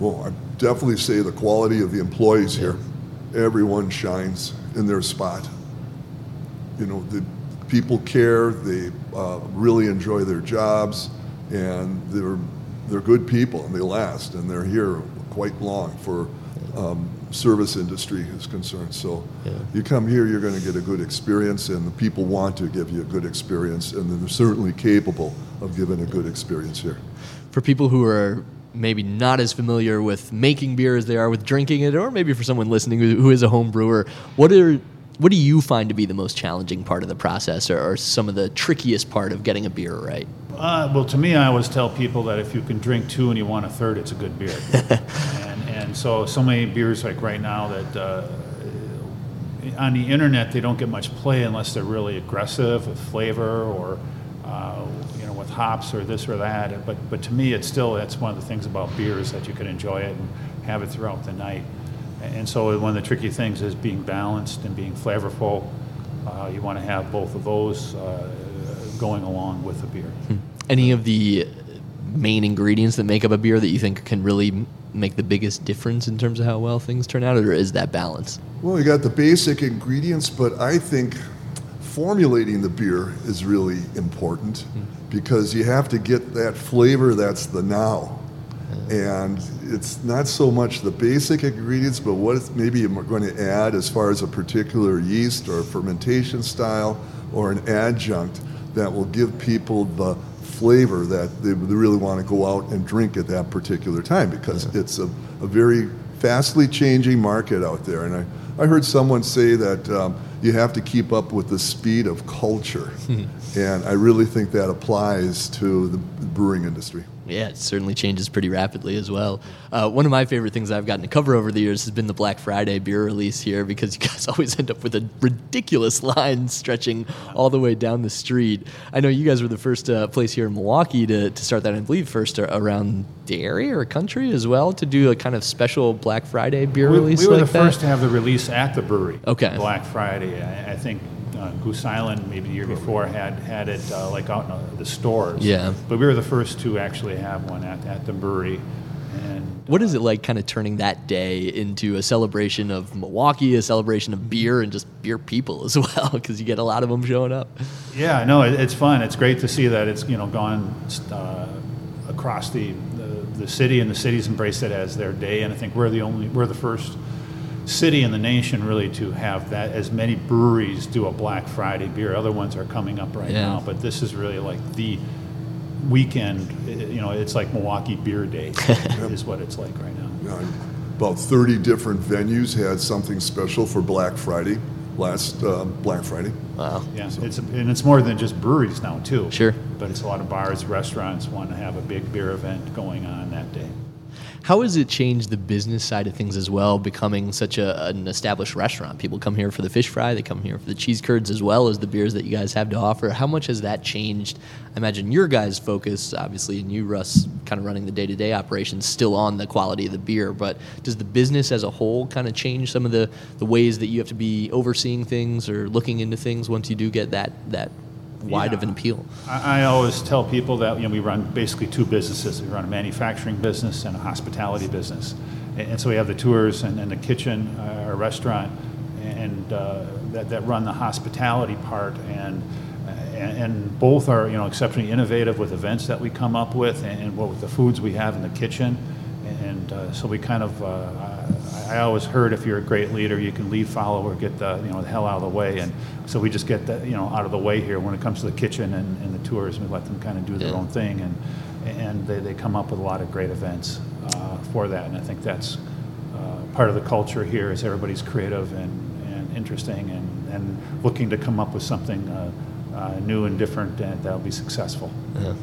Well, 0.00 0.22
I'd 0.26 0.58
definitely 0.58 0.96
say 0.96 1.20
the 1.20 1.32
quality 1.32 1.80
of 1.82 1.92
the 1.92 2.00
employees 2.00 2.54
here. 2.56 2.76
Everyone 3.34 3.88
shines 3.90 4.52
in 4.74 4.86
their 4.86 5.02
spot. 5.02 5.48
You 6.78 6.86
know, 6.86 7.04
the 7.10 7.22
people 7.68 7.98
care. 7.98 8.50
They 8.50 8.90
uh, 9.14 9.38
really 9.54 9.86
enjoy 9.86 10.24
their 10.24 10.40
jobs, 10.40 11.10
and 11.50 12.00
they're 12.10 12.38
they're 12.88 13.00
good 13.00 13.26
people, 13.26 13.64
and 13.64 13.74
they 13.74 13.80
last, 13.80 14.34
and 14.34 14.48
they're 14.50 14.64
here 14.64 15.00
quite 15.30 15.58
long 15.60 15.96
for 15.98 16.28
um, 16.76 17.08
service 17.30 17.76
industry 17.76 18.22
is 18.36 18.46
concerned. 18.46 18.94
So, 18.94 19.24
Yeah. 19.44 19.52
you 19.74 19.82
come 19.82 20.06
here, 20.06 20.26
you're 20.26 20.40
going 20.40 20.54
to 20.58 20.60
get 20.60 20.76
a 20.76 20.80
good 20.80 21.00
experience, 21.00 21.68
and 21.68 21.86
the 21.86 21.90
people 21.92 22.24
want 22.24 22.56
to 22.58 22.66
give 22.66 22.90
you 22.90 23.00
a 23.00 23.04
good 23.04 23.24
experience, 23.24 23.92
and 23.92 24.10
they're 24.10 24.28
certainly 24.28 24.72
capable 24.72 25.34
of 25.60 25.76
giving 25.76 26.00
a 26.00 26.06
good 26.06 26.26
experience 26.26 26.80
here. 26.80 26.98
For 27.50 27.60
people 27.60 27.88
who 27.88 28.04
are 28.04 28.44
maybe 28.74 29.02
not 29.02 29.38
as 29.38 29.52
familiar 29.52 30.00
with 30.00 30.32
making 30.32 30.76
beer 30.76 30.96
as 30.96 31.04
they 31.06 31.16
are 31.18 31.28
with 31.28 31.44
drinking 31.44 31.82
it, 31.82 31.94
or 31.94 32.10
maybe 32.10 32.32
for 32.32 32.42
someone 32.42 32.70
listening 32.70 32.98
who, 33.00 33.16
who 33.16 33.30
is 33.30 33.42
a 33.42 33.48
home 33.48 33.70
brewer, 33.70 34.06
what 34.36 34.50
are 34.52 34.80
what 35.22 35.30
do 35.30 35.38
you 35.38 35.60
find 35.60 35.88
to 35.88 35.94
be 35.94 36.04
the 36.04 36.14
most 36.14 36.36
challenging 36.36 36.82
part 36.82 37.04
of 37.04 37.08
the 37.08 37.14
process, 37.14 37.70
or, 37.70 37.80
or 37.80 37.96
some 37.96 38.28
of 38.28 38.34
the 38.34 38.48
trickiest 38.48 39.08
part 39.08 39.32
of 39.32 39.44
getting 39.44 39.66
a 39.66 39.70
beer 39.70 39.94
right? 39.94 40.26
Uh, 40.56 40.90
well, 40.92 41.04
to 41.04 41.16
me, 41.16 41.36
I 41.36 41.46
always 41.46 41.68
tell 41.68 41.88
people 41.88 42.24
that 42.24 42.38
if 42.38 42.54
you 42.54 42.60
can 42.60 42.78
drink 42.78 43.08
two 43.08 43.30
and 43.30 43.38
you 43.38 43.46
want 43.46 43.64
a 43.64 43.68
third, 43.68 43.98
it's 43.98 44.12
a 44.12 44.16
good 44.16 44.36
beer. 44.38 44.56
and, 44.72 45.68
and 45.68 45.96
so, 45.96 46.26
so 46.26 46.42
many 46.42 46.66
beers 46.66 47.04
like 47.04 47.22
right 47.22 47.40
now 47.40 47.68
that 47.68 47.96
uh, 47.96 48.28
on 49.78 49.94
the 49.94 50.06
internet 50.06 50.52
they 50.52 50.60
don't 50.60 50.78
get 50.78 50.88
much 50.88 51.14
play 51.16 51.44
unless 51.44 51.72
they're 51.72 51.84
really 51.84 52.16
aggressive 52.16 52.86
with 52.86 52.98
flavor 53.10 53.62
or 53.62 53.98
uh, 54.44 54.84
you 55.18 55.26
know 55.26 55.32
with 55.32 55.48
hops 55.48 55.94
or 55.94 56.04
this 56.04 56.28
or 56.28 56.36
that. 56.36 56.84
But 56.84 56.96
but 57.08 57.22
to 57.22 57.32
me, 57.32 57.52
it's 57.52 57.68
still 57.68 57.94
that's 57.94 58.16
one 58.16 58.32
of 58.32 58.40
the 58.40 58.46
things 58.46 58.66
about 58.66 58.94
beer 58.96 59.18
is 59.18 59.32
that 59.32 59.46
you 59.46 59.54
can 59.54 59.66
enjoy 59.66 60.00
it 60.00 60.16
and 60.16 60.28
have 60.64 60.82
it 60.82 60.88
throughout 60.88 61.24
the 61.24 61.32
night. 61.32 61.62
And 62.22 62.48
so 62.48 62.78
one 62.78 62.96
of 62.96 63.02
the 63.02 63.06
tricky 63.06 63.30
things 63.30 63.62
is 63.62 63.74
being 63.74 64.02
balanced 64.02 64.64
and 64.64 64.74
being 64.74 64.94
flavorful. 64.94 65.68
Uh, 66.26 66.50
you 66.52 66.62
want 66.62 66.78
to 66.78 66.84
have 66.84 67.10
both 67.10 67.34
of 67.34 67.44
those 67.44 67.94
uh, 67.96 68.30
going 68.98 69.24
along 69.24 69.64
with 69.64 69.80
the 69.80 69.86
beer. 69.88 70.10
Any 70.70 70.92
of 70.92 71.04
the 71.04 71.48
main 72.14 72.44
ingredients 72.44 72.96
that 72.96 73.04
make 73.04 73.24
up 73.24 73.32
a 73.32 73.38
beer 73.38 73.58
that 73.58 73.68
you 73.68 73.78
think 73.78 74.04
can 74.04 74.22
really 74.22 74.64
make 74.94 75.16
the 75.16 75.22
biggest 75.22 75.64
difference 75.64 76.06
in 76.06 76.18
terms 76.18 76.38
of 76.38 76.46
how 76.46 76.58
well 76.58 76.78
things 76.78 77.06
turn 77.06 77.24
out, 77.24 77.36
or 77.36 77.52
is 77.52 77.72
that 77.72 77.90
balance? 77.90 78.38
Well, 78.60 78.78
you 78.78 78.84
got 78.84 79.02
the 79.02 79.10
basic 79.10 79.62
ingredients, 79.62 80.30
but 80.30 80.60
I 80.60 80.78
think 80.78 81.16
formulating 81.80 82.62
the 82.62 82.68
beer 82.68 83.12
is 83.24 83.44
really 83.44 83.80
important 83.96 84.64
because 85.10 85.54
you 85.54 85.64
have 85.64 85.88
to 85.90 85.98
get 85.98 86.32
that 86.34 86.56
flavor 86.56 87.14
that's 87.14 87.46
the 87.46 87.62
now. 87.62 88.18
And 88.90 89.38
it's 89.64 90.02
not 90.04 90.28
so 90.28 90.50
much 90.50 90.80
the 90.80 90.90
basic 90.90 91.44
ingredients, 91.44 92.00
but 92.00 92.14
what 92.14 92.50
maybe 92.54 92.80
you're 92.80 93.02
going 93.02 93.22
to 93.22 93.42
add 93.42 93.74
as 93.74 93.88
far 93.88 94.10
as 94.10 94.22
a 94.22 94.26
particular 94.26 95.00
yeast 95.00 95.48
or 95.48 95.62
fermentation 95.62 96.42
style 96.42 97.00
or 97.32 97.52
an 97.52 97.68
adjunct 97.68 98.40
that 98.74 98.92
will 98.92 99.06
give 99.06 99.38
people 99.38 99.84
the 99.84 100.14
flavor 100.42 101.04
that 101.06 101.42
they 101.42 101.52
really 101.52 101.96
want 101.96 102.20
to 102.20 102.26
go 102.26 102.46
out 102.46 102.70
and 102.70 102.86
drink 102.86 103.16
at 103.16 103.26
that 103.26 103.50
particular 103.50 104.02
time 104.02 104.30
because 104.30 104.72
it's 104.74 104.98
a, 104.98 105.04
a 105.04 105.46
very 105.46 105.88
fastly 106.18 106.68
changing 106.68 107.18
market 107.18 107.64
out 107.64 107.84
there. 107.84 108.04
And 108.04 108.14
I, 108.14 108.62
I 108.62 108.66
heard 108.66 108.84
someone 108.84 109.22
say 109.22 109.56
that 109.56 109.88
um, 109.90 110.20
you 110.40 110.52
have 110.52 110.72
to 110.74 110.80
keep 110.80 111.12
up 111.12 111.32
with 111.32 111.48
the 111.48 111.58
speed 111.58 112.06
of 112.06 112.26
culture. 112.26 112.92
and 113.56 113.84
I 113.84 113.92
really 113.92 114.24
think 114.24 114.52
that 114.52 114.70
applies 114.70 115.48
to 115.50 115.88
the 115.88 115.98
brewing 115.98 116.64
industry. 116.64 117.04
Yeah, 117.26 117.48
it 117.48 117.56
certainly 117.56 117.94
changes 117.94 118.28
pretty 118.28 118.48
rapidly 118.48 118.96
as 118.96 119.10
well. 119.10 119.40
Uh, 119.70 119.88
one 119.88 120.04
of 120.06 120.10
my 120.10 120.24
favorite 120.24 120.52
things 120.52 120.70
I've 120.70 120.86
gotten 120.86 121.02
to 121.02 121.08
cover 121.08 121.34
over 121.34 121.52
the 121.52 121.60
years 121.60 121.82
has 121.84 121.90
been 121.92 122.06
the 122.08 122.14
Black 122.14 122.38
Friday 122.38 122.78
beer 122.80 123.04
release 123.04 123.40
here 123.40 123.64
because 123.64 123.94
you 124.00 124.00
guys 124.00 124.26
always 124.28 124.58
end 124.58 124.70
up 124.70 124.82
with 124.82 124.94
a 124.94 125.08
ridiculous 125.20 126.02
line 126.02 126.48
stretching 126.48 127.06
all 127.34 127.48
the 127.50 127.60
way 127.60 127.74
down 127.74 128.02
the 128.02 128.10
street. 128.10 128.66
I 128.92 129.00
know 129.00 129.08
you 129.08 129.24
guys 129.24 129.40
were 129.40 129.48
the 129.48 129.58
first 129.58 129.88
uh, 129.88 130.08
place 130.08 130.32
here 130.32 130.46
in 130.46 130.54
Milwaukee 130.54 131.06
to, 131.06 131.30
to 131.30 131.44
start 131.44 131.62
that, 131.62 131.74
I 131.74 131.80
believe, 131.80 132.08
first 132.08 132.38
around 132.38 133.04
the 133.26 133.42
area 133.44 133.76
or 133.76 133.84
country 133.84 134.32
as 134.32 134.46
well 134.46 134.72
to 134.72 134.84
do 134.84 135.10
a 135.10 135.16
kind 135.16 135.34
of 135.36 135.44
special 135.44 135.94
Black 135.94 136.26
Friday 136.26 136.66
beer 136.66 136.90
We, 136.90 136.98
release 136.98 137.20
we 137.20 137.28
were 137.28 137.34
like 137.38 137.46
the 137.46 137.52
that. 137.52 137.64
first 137.66 137.80
to 137.80 137.86
have 137.86 138.00
the 138.00 138.08
release 138.08 138.48
at 138.48 138.74
the 138.74 138.82
brewery. 138.82 139.20
Okay. 139.26 139.54
Black 139.56 139.84
Friday. 139.86 140.42
I, 140.42 140.72
I 140.72 140.76
think 140.76 141.00
uh, 141.42 141.50
Goose 141.62 141.84
Island, 141.84 142.28
maybe 142.28 142.48
the 142.48 142.54
year 142.54 142.66
before, 142.66 143.06
had 143.06 143.34
had 143.34 143.68
it 143.68 143.80
uh, 143.90 144.10
like 144.10 144.30
out 144.30 144.44
in 144.44 144.50
uh, 144.52 144.70
the 144.78 144.84
stores. 144.86 145.44
Yeah. 145.44 145.74
But 145.88 145.98
we 145.98 146.06
were 146.06 146.14
the 146.14 146.22
first 146.22 146.60
to 146.60 146.78
actually 146.78 147.16
have 147.16 147.50
one 147.50 147.64
at, 147.64 147.84
at 147.86 148.06
the 148.06 148.12
brewery. 148.12 148.60
And 149.24 149.62
What 149.66 149.82
is 149.82 149.94
it 149.94 150.00
like 150.00 150.22
kind 150.22 150.38
of 150.38 150.46
turning 150.46 150.76
that 150.76 151.06
day 151.06 151.40
into 151.40 151.96
a 151.96 152.02
celebration 152.02 152.70
of 152.70 152.94
Milwaukee, 152.94 153.54
a 153.56 153.62
celebration 153.62 154.12
of 154.12 154.30
beer, 154.30 154.62
and 154.62 154.72
just 154.72 154.86
beer 155.02 155.18
people 155.18 155.64
as 155.64 155.76
well? 155.96 156.10
Because 156.12 156.40
you 156.40 156.46
get 156.46 156.58
a 156.58 156.62
lot 156.62 156.82
of 156.82 156.88
them 156.88 157.04
showing 157.04 157.32
up. 157.32 157.48
Yeah, 157.94 158.24
no, 158.24 158.42
it, 158.42 158.58
it's 158.58 158.74
fun. 158.74 159.02
It's 159.02 159.16
great 159.16 159.40
to 159.40 159.48
see 159.48 159.68
that 159.68 159.88
it's 159.88 160.08
you 160.08 160.16
know 160.16 160.26
gone 160.28 160.74
uh, 161.10 161.48
across 162.08 162.50
the, 162.50 162.72
the 162.96 163.02
the 163.38 163.48
city, 163.48 163.80
and 163.80 163.90
the 163.90 163.94
city's 163.94 164.28
embraced 164.28 164.62
it 164.62 164.72
as 164.72 164.96
their 164.96 165.12
day. 165.12 165.42
And 165.42 165.52
I 165.52 165.56
think 165.56 165.74
we're 165.74 165.90
the 165.90 166.02
only 166.02 166.28
we're 166.28 166.46
the 166.46 166.54
first 166.54 166.96
city 167.64 168.02
in 168.02 168.10
the 168.10 168.18
nation 168.18 168.64
really 168.66 168.88
to 168.90 169.12
have 169.12 169.50
that 169.50 169.70
as 169.72 169.90
many 169.92 170.14
breweries 170.16 170.86
do 170.86 171.06
a 171.06 171.12
Black 171.12 171.46
Friday 171.48 171.86
beer. 171.88 172.14
Other 172.14 172.32
ones 172.32 172.56
are 172.56 172.64
coming 172.64 172.98
up 172.98 173.14
right 173.14 173.30
Yeah. 173.30 173.42
now, 173.54 173.62
but 173.64 173.80
this 173.80 174.02
is 174.02 174.14
really 174.14 174.38
like 174.38 174.74
the 174.74 174.98
weekend. 175.88 176.48
You 176.68 177.00
know, 177.00 177.10
it's 177.10 177.34
like 177.34 177.52
Milwaukee 177.52 177.96
Beer 177.96 178.26
Day 178.26 178.48
is 179.10 179.24
what 179.24 179.40
it's 179.40 179.58
like 179.58 179.76
right 179.80 179.96
now. 179.98 180.34
Uh, 180.36 180.44
about 180.96 181.18
30 181.18 181.58
different 181.58 182.00
venues 182.00 182.54
had 182.56 182.80
something 182.80 183.18
special 183.20 183.66
for 183.66 183.82
Black 183.82 184.16
Friday, 184.16 184.58
last 184.96 185.42
uh, 185.42 185.64
Black 185.64 186.04
Friday. 186.04 186.32
Wow. 186.56 186.84
Yeah, 186.94 187.06
it's 187.06 187.38
and 187.38 187.70
it's 187.70 187.84
more 187.84 188.02
than 188.02 188.18
just 188.18 188.40
breweries 188.40 188.82
now 188.82 189.00
too. 189.00 189.30
Sure. 189.30 189.52
But 189.78 189.90
it's 189.90 190.02
a 190.02 190.06
lot 190.06 190.20
of 190.20 190.28
bars, 190.28 190.64
restaurants 190.64 191.26
want 191.26 191.50
to 191.50 191.56
have 191.56 191.76
a 191.76 191.80
big 191.80 192.12
beer 192.12 192.30
event 192.30 192.74
going 192.74 193.04
on 193.06 193.30
that 193.30 193.52
day. 193.52 193.68
How 194.44 194.62
has 194.62 194.74
it 194.74 194.88
changed 194.88 195.30
the 195.30 195.36
business 195.36 195.84
side 195.84 196.08
of 196.08 196.16
things 196.16 196.36
as 196.36 196.50
well, 196.50 196.76
becoming 196.76 197.30
such 197.30 197.58
a, 197.58 197.86
an 197.86 198.08
established 198.08 198.56
restaurant? 198.56 198.98
People 198.98 199.20
come 199.20 199.36
here 199.36 199.52
for 199.52 199.62
the 199.62 199.70
fish 199.70 199.88
fry, 199.88 200.14
they 200.14 200.22
come 200.22 200.42
here 200.42 200.58
for 200.58 200.64
the 200.64 200.74
cheese 200.74 201.00
curds, 201.00 201.30
as 201.30 201.40
well 201.40 201.68
as 201.68 201.78
the 201.78 201.86
beers 201.86 202.12
that 202.14 202.24
you 202.24 202.32
guys 202.32 202.52
have 202.52 202.68
to 202.70 202.76
offer. 202.76 203.10
How 203.10 203.28
much 203.28 203.46
has 203.46 203.60
that 203.60 203.84
changed? 203.84 204.40
I 204.74 204.78
imagine 204.78 205.12
your 205.12 205.28
guys' 205.28 205.60
focus, 205.60 206.12
obviously, 206.12 206.58
and 206.58 206.72
you, 206.72 206.84
Russ, 206.86 207.28
kind 207.46 207.60
of 207.60 207.64
running 207.64 207.86
the 207.86 207.92
day 207.92 208.04
to 208.04 208.16
day 208.16 208.32
operations, 208.32 208.84
still 208.84 209.14
on 209.14 209.36
the 209.36 209.46
quality 209.46 209.86
of 209.86 209.92
the 209.92 209.98
beer. 209.98 210.32
But 210.32 210.56
does 210.82 210.96
the 210.96 211.04
business 211.04 211.52
as 211.52 211.62
a 211.62 211.70
whole 211.70 212.08
kind 212.08 212.26
of 212.26 212.34
change 212.34 212.72
some 212.72 212.84
of 212.84 212.90
the, 212.90 213.08
the 213.38 213.46
ways 213.46 213.78
that 213.78 213.86
you 213.86 214.00
have 214.00 214.08
to 214.08 214.14
be 214.14 214.50
overseeing 214.50 215.04
things 215.04 215.48
or 215.48 215.68
looking 215.68 216.00
into 216.00 216.16
things 216.16 216.48
once 216.48 216.68
you 216.68 216.74
do 216.74 216.90
get 216.90 217.12
that, 217.12 217.30
that 217.52 217.70
wide 218.22 218.52
of 218.52 218.62
an 218.62 218.70
appeal? 218.70 219.04
I, 219.28 219.60
I 219.60 219.64
always 219.64 220.02
tell 220.02 220.24
people 220.24 220.56
that 220.58 220.76
you 220.76 220.84
know 220.84 220.88
we 220.88 221.00
run 221.00 221.30
basically 221.32 221.66
two 221.66 221.84
businesses. 221.84 222.42
We 222.42 222.48
run 222.48 222.64
a 222.64 222.68
manufacturing 222.68 223.36
business 223.36 223.84
and 223.84 223.96
a 223.96 223.98
hospitality 223.98 224.68
business, 224.68 225.14
and, 225.56 225.72
and 225.72 225.80
so 225.80 225.88
we 225.88 225.96
have 225.96 226.06
the 226.06 226.14
tours 226.14 226.62
and, 226.62 226.78
and 226.80 226.90
the 226.90 226.96
kitchen, 226.96 227.54
uh, 227.58 227.84
our 227.86 227.96
restaurant, 227.96 228.52
and 229.02 229.52
uh, 229.52 229.84
that, 230.12 230.28
that 230.28 230.46
run 230.46 230.64
the 230.64 230.72
hospitality 230.72 231.56
part 231.66 231.96
and. 232.08 232.42
And, 233.14 233.38
and 233.38 233.78
both 233.78 234.08
are, 234.08 234.26
you 234.26 234.36
know, 234.36 234.46
exceptionally 234.46 234.90
innovative 234.90 235.38
with 235.38 235.52
events 235.52 235.86
that 235.86 236.00
we 236.00 236.10
come 236.10 236.34
up 236.34 236.56
with, 236.56 236.82
and, 236.82 237.00
and 237.00 237.16
what 237.16 237.28
with 237.28 237.40
the 237.40 237.46
foods 237.46 237.80
we 237.80 237.92
have 237.92 238.16
in 238.16 238.22
the 238.22 238.30
kitchen, 238.30 238.76
and 239.42 239.72
uh, 239.72 239.92
so 239.92 240.08
we 240.08 240.18
kind 240.18 240.42
of, 240.42 240.62
uh, 240.62 240.66
I, 241.68 241.78
always 241.78 242.04
heard 242.04 242.32
if 242.32 242.44
you're 242.46 242.58
a 242.58 242.62
great 242.62 242.90
leader, 242.92 243.18
you 243.18 243.32
can 243.32 243.50
lead, 243.50 243.66
follow, 243.68 244.02
or 244.02 244.14
get 244.14 244.38
the, 244.38 244.56
you 244.64 244.70
know, 244.70 244.82
the 244.82 244.88
hell 244.88 245.06
out 245.06 245.16
of 245.16 245.22
the 245.22 245.28
way. 245.28 245.58
And 245.58 245.72
so 246.06 246.20
we 246.20 246.30
just 246.30 246.46
get 246.46 246.66
the, 246.66 246.78
you 246.84 246.92
know, 246.92 247.08
out 247.08 247.24
of 247.24 247.30
the 247.30 247.38
way 247.38 247.60
here 247.60 247.78
when 247.80 247.94
it 247.94 248.00
comes 248.00 248.20
to 248.20 248.26
the 248.30 248.36
kitchen 248.36 248.74
and, 248.74 249.02
and 249.02 249.14
the 249.14 249.28
tours, 249.28 249.56
and 249.56 249.66
we 249.66 249.72
let 249.72 249.84
them 249.84 249.98
kind 250.00 250.18
of 250.18 250.26
do 250.26 250.36
their 250.36 250.48
Yeah. 250.48 250.54
own 250.54 250.68
thing, 250.68 251.00
and 251.00 251.14
and 251.64 252.06
they, 252.08 252.18
they 252.18 252.34
come 252.34 252.56
up 252.56 252.70
with 252.72 252.80
a 252.80 252.82
lot 252.82 253.00
of 253.00 253.10
great 253.12 253.30
events 253.30 253.80
uh, 254.14 254.36
for 254.52 254.66
that. 254.66 254.86
And 254.86 254.96
I 254.96 255.00
think 255.00 255.22
that's 255.22 255.58
uh, 256.14 256.42
part 256.54 256.68
of 256.68 256.74
the 256.74 256.80
culture 256.80 257.22
here 257.24 257.52
is 257.52 257.62
everybody's 257.62 258.02
creative 258.02 258.52
and, 258.52 259.04
and 259.14 259.36
interesting 259.36 259.88
and, 259.90 260.28
and 260.32 260.82
looking 260.82 261.08
to 261.10 261.16
come 261.16 261.38
up 261.38 261.54
with 261.54 261.62
something 261.62 262.08
uh, 262.08 262.32
uh, 262.74 262.98
new 263.00 263.26
and 263.26 263.38
different 263.38 263.80
and 263.80 264.02
that'll 264.02 264.18
be 264.18 264.32
successful. 264.32 264.90
Yeah. 265.20 265.34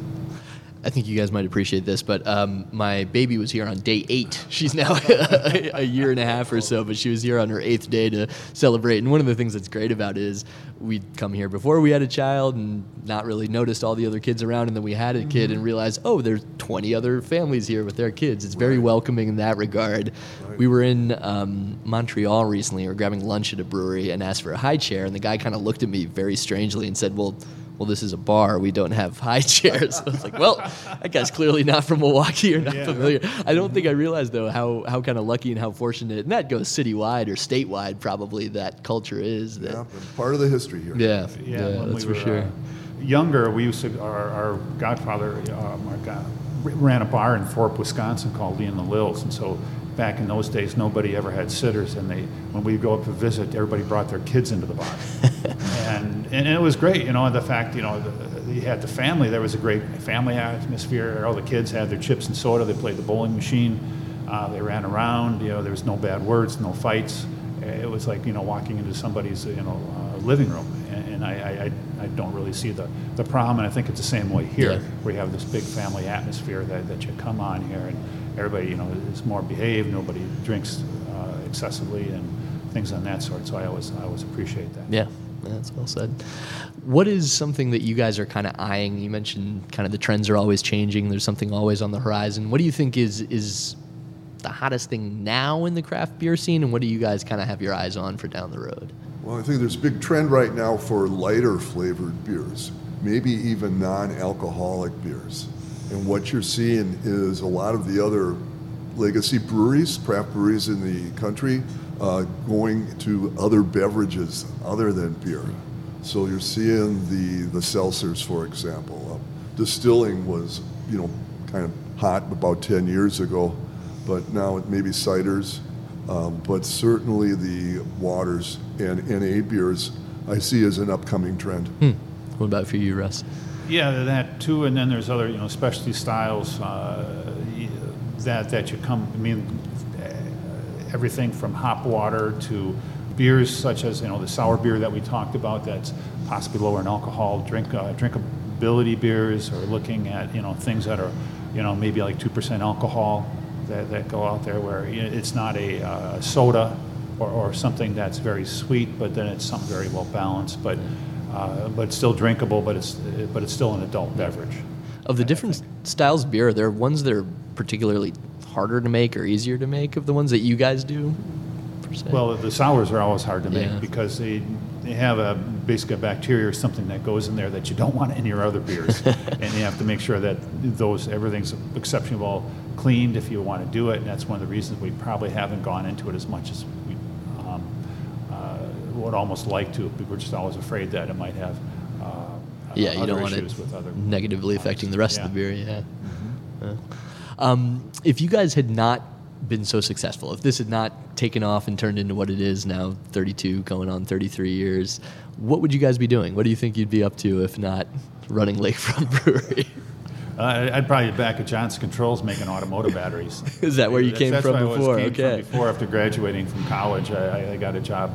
I 0.82 0.88
think 0.88 1.06
you 1.06 1.16
guys 1.16 1.30
might 1.30 1.44
appreciate 1.44 1.84
this, 1.84 2.02
but 2.02 2.26
um, 2.26 2.66
my 2.72 3.04
baby 3.04 3.36
was 3.36 3.50
here 3.50 3.66
on 3.66 3.80
day 3.80 4.06
eight. 4.08 4.44
She's 4.48 4.74
now 4.74 4.94
a, 4.94 5.70
a 5.80 5.82
year 5.82 6.10
and 6.10 6.18
a 6.18 6.24
half 6.24 6.50
or 6.52 6.60
so, 6.60 6.84
but 6.84 6.96
she 6.96 7.10
was 7.10 7.22
here 7.22 7.38
on 7.38 7.50
her 7.50 7.60
eighth 7.60 7.90
day 7.90 8.08
to 8.10 8.28
celebrate. 8.54 8.98
And 8.98 9.10
one 9.10 9.20
of 9.20 9.26
the 9.26 9.34
things 9.34 9.52
that's 9.52 9.68
great 9.68 9.92
about 9.92 10.16
it 10.16 10.22
is 10.22 10.44
we'd 10.80 11.04
come 11.16 11.34
here 11.34 11.50
before 11.50 11.80
we 11.80 11.90
had 11.90 12.00
a 12.00 12.06
child 12.06 12.54
and 12.54 12.82
not 13.04 13.26
really 13.26 13.46
noticed 13.46 13.84
all 13.84 13.94
the 13.94 14.06
other 14.06 14.20
kids 14.20 14.42
around, 14.42 14.68
and 14.68 14.76
then 14.76 14.82
we 14.82 14.94
had 14.94 15.16
a 15.16 15.24
kid 15.26 15.50
and 15.50 15.62
realized, 15.62 16.00
oh, 16.04 16.22
there's 16.22 16.44
20 16.58 16.94
other 16.94 17.20
families 17.20 17.66
here 17.66 17.84
with 17.84 17.96
their 17.96 18.10
kids. 18.10 18.44
It's 18.44 18.54
very 18.54 18.78
welcoming 18.78 19.28
in 19.28 19.36
that 19.36 19.58
regard. 19.58 20.12
We 20.56 20.66
were 20.66 20.82
in 20.82 21.16
um, 21.22 21.78
Montreal 21.84 22.46
recently, 22.46 22.84
we 22.84 22.88
were 22.88 22.94
grabbing 22.94 23.24
lunch 23.24 23.52
at 23.52 23.60
a 23.60 23.64
brewery 23.64 24.10
and 24.10 24.22
asked 24.22 24.42
for 24.42 24.52
a 24.52 24.56
high 24.56 24.78
chair, 24.78 25.04
and 25.04 25.14
the 25.14 25.20
guy 25.20 25.36
kind 25.36 25.54
of 25.54 25.60
looked 25.60 25.82
at 25.82 25.90
me 25.90 26.06
very 26.06 26.36
strangely 26.36 26.86
and 26.86 26.96
said, 26.96 27.16
well, 27.16 27.36
well, 27.80 27.86
this 27.86 28.02
is 28.02 28.12
a 28.12 28.18
bar. 28.18 28.58
We 28.58 28.72
don't 28.72 28.90
have 28.90 29.18
high 29.18 29.40
chairs. 29.56 30.02
I 30.06 30.10
was 30.10 30.22
like, 30.22 30.38
well, 30.38 30.56
that 31.00 31.12
guy's 31.12 31.30
clearly 31.30 31.64
not 31.64 31.82
from 31.82 32.00
Milwaukee 32.00 32.54
or 32.54 32.60
not 32.60 32.74
Yeah. 32.74 32.84
familiar. 32.84 33.20
I 33.46 33.54
don't 33.54 33.72
think 33.72 33.86
I 33.86 33.92
realized 33.92 34.32
though 34.34 34.50
how, 34.50 34.84
how 34.86 35.00
kind 35.00 35.16
of 35.16 35.24
lucky 35.24 35.50
and 35.50 35.58
how 35.58 35.70
fortunate, 35.70 36.18
and 36.18 36.32
that 36.32 36.50
goes 36.50 36.68
citywide 36.68 37.28
or 37.28 37.36
statewide 37.36 37.98
probably 37.98 38.48
that 38.48 38.82
culture 38.82 39.18
is. 39.18 39.60
That, 39.60 39.72
Yeah, 39.72 39.84
part 40.14 40.34
of 40.34 40.40
the 40.40 40.48
history 40.48 40.82
here. 40.82 40.94
yeah, 40.94 41.26
Yeah, 41.42 41.68
yeah, 41.68 41.68
that's 41.86 41.94
we 41.94 42.00
for 42.02 42.08
were, 42.08 42.14
sure. 42.16 42.38
uh, 42.42 42.46
younger, 43.00 43.50
we 43.50 43.64
used 43.64 43.80
to, 43.80 43.98
our, 44.02 44.28
our 44.28 44.54
godfather, 44.78 45.36
um, 45.54 45.88
our 45.88 45.96
god, 46.04 46.26
ran 46.62 47.00
a 47.00 47.06
bar 47.06 47.34
in 47.36 47.46
Thorp, 47.46 47.78
Wisconsin 47.78 48.30
called 48.34 48.58
Lee 48.60 48.66
and 48.66 48.78
the 48.78 48.82
Lils. 48.82 49.22
And 49.22 49.32
so 49.32 49.58
back 49.96 50.18
in 50.18 50.28
those 50.28 50.48
days, 50.48 50.76
nobody 50.76 51.16
ever 51.16 51.30
had 51.30 51.50
sitters. 51.50 51.94
And 51.94 52.10
they, 52.10 52.22
when 52.52 52.64
we 52.64 52.76
go 52.76 52.94
up 52.94 53.04
to 53.04 53.10
visit, 53.10 53.54
everybody 53.54 53.82
brought 53.82 54.08
their 54.08 54.20
kids 54.20 54.52
into 54.52 54.66
the 54.66 54.74
bar. 54.74 54.94
and, 55.88 56.26
and 56.32 56.48
it 56.48 56.60
was 56.60 56.76
great, 56.76 57.04
you 57.04 57.12
know, 57.12 57.28
the 57.30 57.40
fact, 57.42 57.74
you 57.74 57.82
know, 57.82 58.00
the, 58.00 58.52
you 58.52 58.62
had 58.62 58.82
the 58.82 58.88
family, 58.88 59.28
there 59.30 59.40
was 59.40 59.54
a 59.54 59.58
great 59.58 59.82
family 60.00 60.34
atmosphere. 60.36 61.24
All 61.26 61.34
the 61.34 61.42
kids 61.42 61.70
had 61.70 61.90
their 61.90 62.00
chips 62.00 62.26
and 62.26 62.36
soda, 62.36 62.64
they 62.64 62.74
played 62.74 62.96
the 62.96 63.02
bowling 63.02 63.34
machine, 63.34 63.78
uh, 64.28 64.48
they 64.48 64.60
ran 64.60 64.84
around, 64.84 65.40
you 65.42 65.48
know, 65.48 65.62
there 65.62 65.70
was 65.72 65.84
no 65.84 65.96
bad 65.96 66.24
words, 66.24 66.60
no 66.60 66.72
fights. 66.72 67.26
It 67.62 67.88
was 67.88 68.08
like, 68.08 68.24
you 68.24 68.32
know, 68.32 68.42
walking 68.42 68.78
into 68.78 68.94
somebody's, 68.94 69.44
you 69.44 69.54
know, 69.62 69.80
uh, 69.96 70.16
living 70.18 70.50
room. 70.50 70.66
And, 70.90 71.14
and 71.14 71.24
I, 71.24 71.32
I, 71.32 71.64
I- 71.64 71.72
don't 72.16 72.32
really 72.32 72.52
see 72.52 72.70
the, 72.70 72.88
the 73.16 73.24
problem, 73.24 73.58
and 73.58 73.66
I 73.66 73.70
think 73.70 73.88
it's 73.88 74.00
the 74.00 74.06
same 74.06 74.30
way 74.30 74.44
here. 74.44 74.72
Yeah. 74.72 74.80
We 75.04 75.14
have 75.14 75.32
this 75.32 75.44
big 75.44 75.62
family 75.62 76.08
atmosphere 76.08 76.64
that, 76.64 76.88
that 76.88 77.04
you 77.04 77.12
come 77.18 77.40
on 77.40 77.62
here, 77.68 77.78
and 77.78 77.96
everybody, 78.40 78.68
you 78.68 78.76
know, 78.76 78.90
is 79.12 79.24
more 79.24 79.42
behaved, 79.42 79.92
nobody 79.92 80.24
drinks 80.44 80.82
uh, 81.12 81.38
excessively, 81.46 82.08
and 82.08 82.24
things 82.72 82.92
on 82.92 83.04
that 83.04 83.22
sort. 83.22 83.46
So 83.46 83.56
I 83.56 83.66
always, 83.66 83.92
I 83.92 84.04
always 84.04 84.22
appreciate 84.22 84.72
that. 84.74 84.84
Yeah, 84.90 85.06
that's 85.42 85.72
well 85.72 85.86
said. 85.86 86.10
What 86.84 87.06
is 87.06 87.32
something 87.32 87.70
that 87.70 87.82
you 87.82 87.94
guys 87.94 88.18
are 88.18 88.26
kind 88.26 88.46
of 88.46 88.54
eyeing? 88.58 88.98
You 88.98 89.10
mentioned 89.10 89.70
kind 89.72 89.86
of 89.86 89.92
the 89.92 89.98
trends 89.98 90.28
are 90.30 90.36
always 90.36 90.62
changing. 90.62 91.08
There's 91.10 91.24
something 91.24 91.52
always 91.52 91.82
on 91.82 91.90
the 91.90 92.00
horizon. 92.00 92.50
What 92.50 92.58
do 92.58 92.64
you 92.64 92.72
think 92.72 92.96
is 92.96 93.20
is 93.22 93.76
the 94.38 94.48
hottest 94.48 94.88
thing 94.88 95.22
now 95.22 95.66
in 95.66 95.74
the 95.74 95.82
craft 95.82 96.18
beer 96.18 96.36
scene, 96.36 96.62
and 96.62 96.72
what 96.72 96.80
do 96.80 96.88
you 96.88 96.98
guys 96.98 97.22
kind 97.22 97.40
of 97.40 97.46
have 97.46 97.60
your 97.60 97.74
eyes 97.74 97.96
on 97.96 98.16
for 98.16 98.26
down 98.26 98.50
the 98.50 98.58
road? 98.58 98.92
Well, 99.22 99.38
I 99.38 99.42
think 99.42 99.60
there's 99.60 99.76
a 99.76 99.78
big 99.78 100.00
trend 100.00 100.30
right 100.30 100.54
now 100.54 100.78
for 100.78 101.06
lighter 101.06 101.58
flavored 101.58 102.24
beers, 102.24 102.72
maybe 103.02 103.30
even 103.30 103.78
non 103.78 104.12
alcoholic 104.12 104.92
beers. 105.02 105.46
And 105.90 106.06
what 106.06 106.32
you're 106.32 106.42
seeing 106.42 106.98
is 107.04 107.40
a 107.40 107.46
lot 107.46 107.74
of 107.74 107.92
the 107.92 108.04
other 108.04 108.36
legacy 108.96 109.38
breweries, 109.38 109.98
craft 109.98 110.32
breweries 110.32 110.68
in 110.68 110.80
the 110.82 111.10
country, 111.18 111.62
uh, 112.00 112.22
going 112.46 112.96
to 112.98 113.34
other 113.38 113.62
beverages 113.62 114.44
other 114.64 114.92
than 114.92 115.12
beer. 115.14 115.44
So 116.02 116.26
you're 116.26 116.40
seeing 116.40 117.00
the 117.10 117.46
the 117.50 117.58
seltzers, 117.58 118.24
for 118.24 118.46
example. 118.46 119.20
Uh, 119.20 119.56
distilling 119.56 120.26
was, 120.26 120.60
you 120.88 120.98
know, 120.98 121.10
kind 121.46 121.64
of 121.64 121.72
hot 122.00 122.22
about 122.32 122.62
10 122.62 122.86
years 122.86 123.20
ago, 123.20 123.54
but 124.06 124.26
now 124.32 124.56
it 124.56 124.68
maybe 124.68 124.90
ciders. 124.90 125.58
Um, 126.08 126.40
but 126.46 126.64
certainly 126.64 127.34
the 127.34 127.84
waters 128.00 128.58
and 128.78 129.06
NA 129.08 129.42
beers 129.46 129.92
I 130.28 130.38
see 130.38 130.64
as 130.64 130.78
an 130.78 130.90
upcoming 130.90 131.36
trend. 131.36 131.68
What 132.38 132.46
about 132.46 132.66
for 132.66 132.76
you, 132.76 132.94
Russ? 132.94 133.24
Yeah, 133.70 134.02
that 134.02 134.40
too, 134.40 134.64
and 134.64 134.76
then 134.76 134.88
there's 134.90 135.08
other, 135.08 135.28
you 135.28 135.36
know, 135.36 135.46
specialty 135.46 135.92
styles 135.92 136.60
uh, 136.60 137.32
that 138.18 138.48
that 138.50 138.72
you 138.72 138.78
come. 138.78 139.08
I 139.14 139.16
mean, 139.16 139.46
uh, 140.02 140.92
everything 140.92 141.30
from 141.30 141.54
hop 141.54 141.86
water 141.86 142.34
to 142.48 142.76
beers 143.16 143.54
such 143.56 143.84
as 143.84 144.02
you 144.02 144.08
know 144.08 144.20
the 144.20 144.26
sour 144.26 144.56
beer 144.56 144.80
that 144.80 144.90
we 144.90 145.00
talked 145.00 145.36
about. 145.36 145.64
That's 145.64 145.92
possibly 146.26 146.58
lower 146.58 146.80
in 146.80 146.88
alcohol. 146.88 147.44
Drink 147.46 147.72
uh, 147.72 147.92
drinkability 147.94 148.98
beers, 148.98 149.52
or 149.52 149.58
looking 149.58 150.08
at 150.08 150.34
you 150.34 150.42
know 150.42 150.54
things 150.54 150.84
that 150.86 150.98
are, 150.98 151.12
you 151.54 151.62
know, 151.62 151.76
maybe 151.76 152.02
like 152.02 152.18
two 152.18 152.30
percent 152.30 152.64
alcohol 152.64 153.30
that, 153.68 153.88
that 153.90 154.08
go 154.08 154.24
out 154.24 154.44
there 154.44 154.58
where 154.58 154.84
it's 154.84 155.32
not 155.32 155.56
a 155.56 155.80
uh, 155.80 156.20
soda 156.20 156.76
or, 157.20 157.30
or 157.30 157.52
something 157.52 157.94
that's 157.94 158.18
very 158.18 158.44
sweet, 158.44 158.98
but 158.98 159.14
then 159.14 159.28
it's 159.28 159.44
something 159.44 159.68
very 159.68 159.88
well 159.88 160.06
balanced, 160.06 160.60
but 160.60 160.76
uh, 161.32 161.68
but 161.68 161.92
still 161.92 162.12
drinkable, 162.12 162.62
but 162.62 162.76
it's 162.76 162.94
but 163.32 163.42
it's 163.42 163.52
still 163.52 163.74
an 163.74 163.82
adult 163.82 164.16
beverage. 164.16 164.56
Of 165.06 165.16
the 165.16 165.24
different 165.24 165.62
styles 165.84 166.24
of 166.24 166.30
beer, 166.30 166.48
are 166.48 166.52
there 166.52 166.70
ones 166.70 167.02
that 167.04 167.12
are 167.12 167.24
particularly 167.54 168.12
harder 168.48 168.80
to 168.80 168.88
make 168.88 169.16
or 169.16 169.24
easier 169.24 169.58
to 169.58 169.66
make 169.66 169.96
of 169.96 170.06
the 170.06 170.12
ones 170.12 170.30
that 170.30 170.38
you 170.38 170.56
guys 170.56 170.84
do? 170.84 171.14
Well, 172.10 172.36
the 172.36 172.50
sours 172.52 172.92
are 172.92 173.00
always 173.00 173.24
hard 173.24 173.42
to 173.44 173.50
make 173.50 173.66
Yeah. 173.68 173.78
because 173.80 174.18
they 174.18 174.42
they 174.82 174.92
have 174.92 175.18
a 175.18 175.34
basically 175.34 175.94
a 175.94 175.98
bacteria 175.98 176.46
or 176.48 176.52
something 176.52 176.88
that 176.88 177.04
goes 177.04 177.28
in 177.28 177.36
there 177.36 177.50
that 177.50 177.68
you 177.68 177.76
don't 177.76 177.94
want 177.94 178.16
in 178.16 178.24
your 178.24 178.42
other 178.44 178.60
beers, 178.60 179.02
and 179.06 179.52
you 179.54 179.62
have 179.62 179.76
to 179.78 179.84
make 179.84 180.00
sure 180.00 180.20
that 180.20 180.36
those 180.62 181.08
everything's 181.08 181.54
exceptionally 181.74 182.22
well 182.22 182.44
cleaned 182.76 183.16
if 183.16 183.30
you 183.30 183.42
want 183.42 183.64
to 183.64 183.70
do 183.70 183.90
it. 183.90 183.98
And 183.98 184.06
that's 184.06 184.26
one 184.26 184.40
of 184.40 184.46
the 184.48 184.50
reasons 184.52 184.80
we 184.80 184.90
probably 184.92 185.30
haven't 185.30 185.62
gone 185.62 185.84
into 185.84 186.08
it 186.08 186.14
as 186.14 186.26
much 186.26 186.50
as 186.50 186.64
would 189.00 189.14
almost 189.14 189.46
like 189.46 189.72
to. 189.74 189.88
We're 190.08 190.16
just 190.16 190.34
always 190.34 190.56
afraid 190.56 190.90
that 190.92 191.10
it 191.10 191.16
might 191.16 191.34
have. 191.34 191.56
Uh, 192.02 192.26
yeah, 192.74 192.92
you 192.92 193.06
don't 193.06 193.20
want 193.20 193.34
it 193.34 193.38
issues 193.38 193.58
with 193.58 193.74
other 193.74 193.90
negatively 193.92 194.56
affecting 194.56 194.90
the 194.90 194.98
rest 194.98 195.18
of 195.18 195.32
the 195.34 195.40
Yeah. 195.40 195.48
beer. 195.50 195.52
Yeah. 195.52 195.82
Yeah. 196.62 196.74
Um, 197.38 197.90
if 198.04 198.20
you 198.20 198.28
guys 198.28 198.54
had 198.54 198.70
not 198.70 199.02
been 199.48 199.64
so 199.64 199.80
successful, 199.80 200.32
if 200.34 200.42
this 200.42 200.58
had 200.58 200.68
not 200.68 201.16
taken 201.16 201.42
off 201.42 201.66
and 201.68 201.78
turned 201.78 201.98
into 201.98 202.14
what 202.14 202.28
it 202.30 202.40
is 202.40 202.66
now, 202.66 202.94
32 203.12 203.62
going 203.62 203.88
on 203.88 204.04
33 204.04 204.52
years, 204.52 205.00
what 205.38 205.60
would 205.62 205.72
you 205.72 205.80
guys 205.80 205.96
be 205.98 206.06
doing? 206.06 206.34
What 206.34 206.44
do 206.44 206.50
you 206.50 206.56
think 206.56 206.76
you'd 206.76 206.90
be 206.90 207.02
up 207.02 207.16
to 207.18 207.42
if 207.42 207.58
not 207.58 207.86
running 208.28 208.56
Lakefront 208.56 209.24
Brewery? 209.24 209.66
Uh, 210.38 210.70
I'd 210.72 210.86
probably 210.86 211.10
be 211.10 211.16
back 211.16 211.40
at 211.40 211.46
Johnson 211.46 211.80
Controls 211.80 212.22
making 212.22 212.48
automotive 212.48 212.94
batteries. 212.94 213.42
Is 213.62 213.76
that 213.76 213.90
where 213.92 214.00
you 214.00 214.10
That's- 214.12 214.18
came 214.22 214.30
that's 214.32 214.42
from 214.46 214.52
where 214.54 214.62
I 214.62 214.64
was- 214.64 214.78
before? 214.78 214.96
came 214.96 215.12
from 215.14 215.24
Okay. 215.24 215.36
before, 215.42 215.68
after 215.68 215.86
graduating 215.86 216.46
from 216.46 216.64
college, 216.66 217.10
I, 217.10 217.52
I 217.52 217.56
got 217.56 217.74
a 217.76 217.80
job 217.80 218.10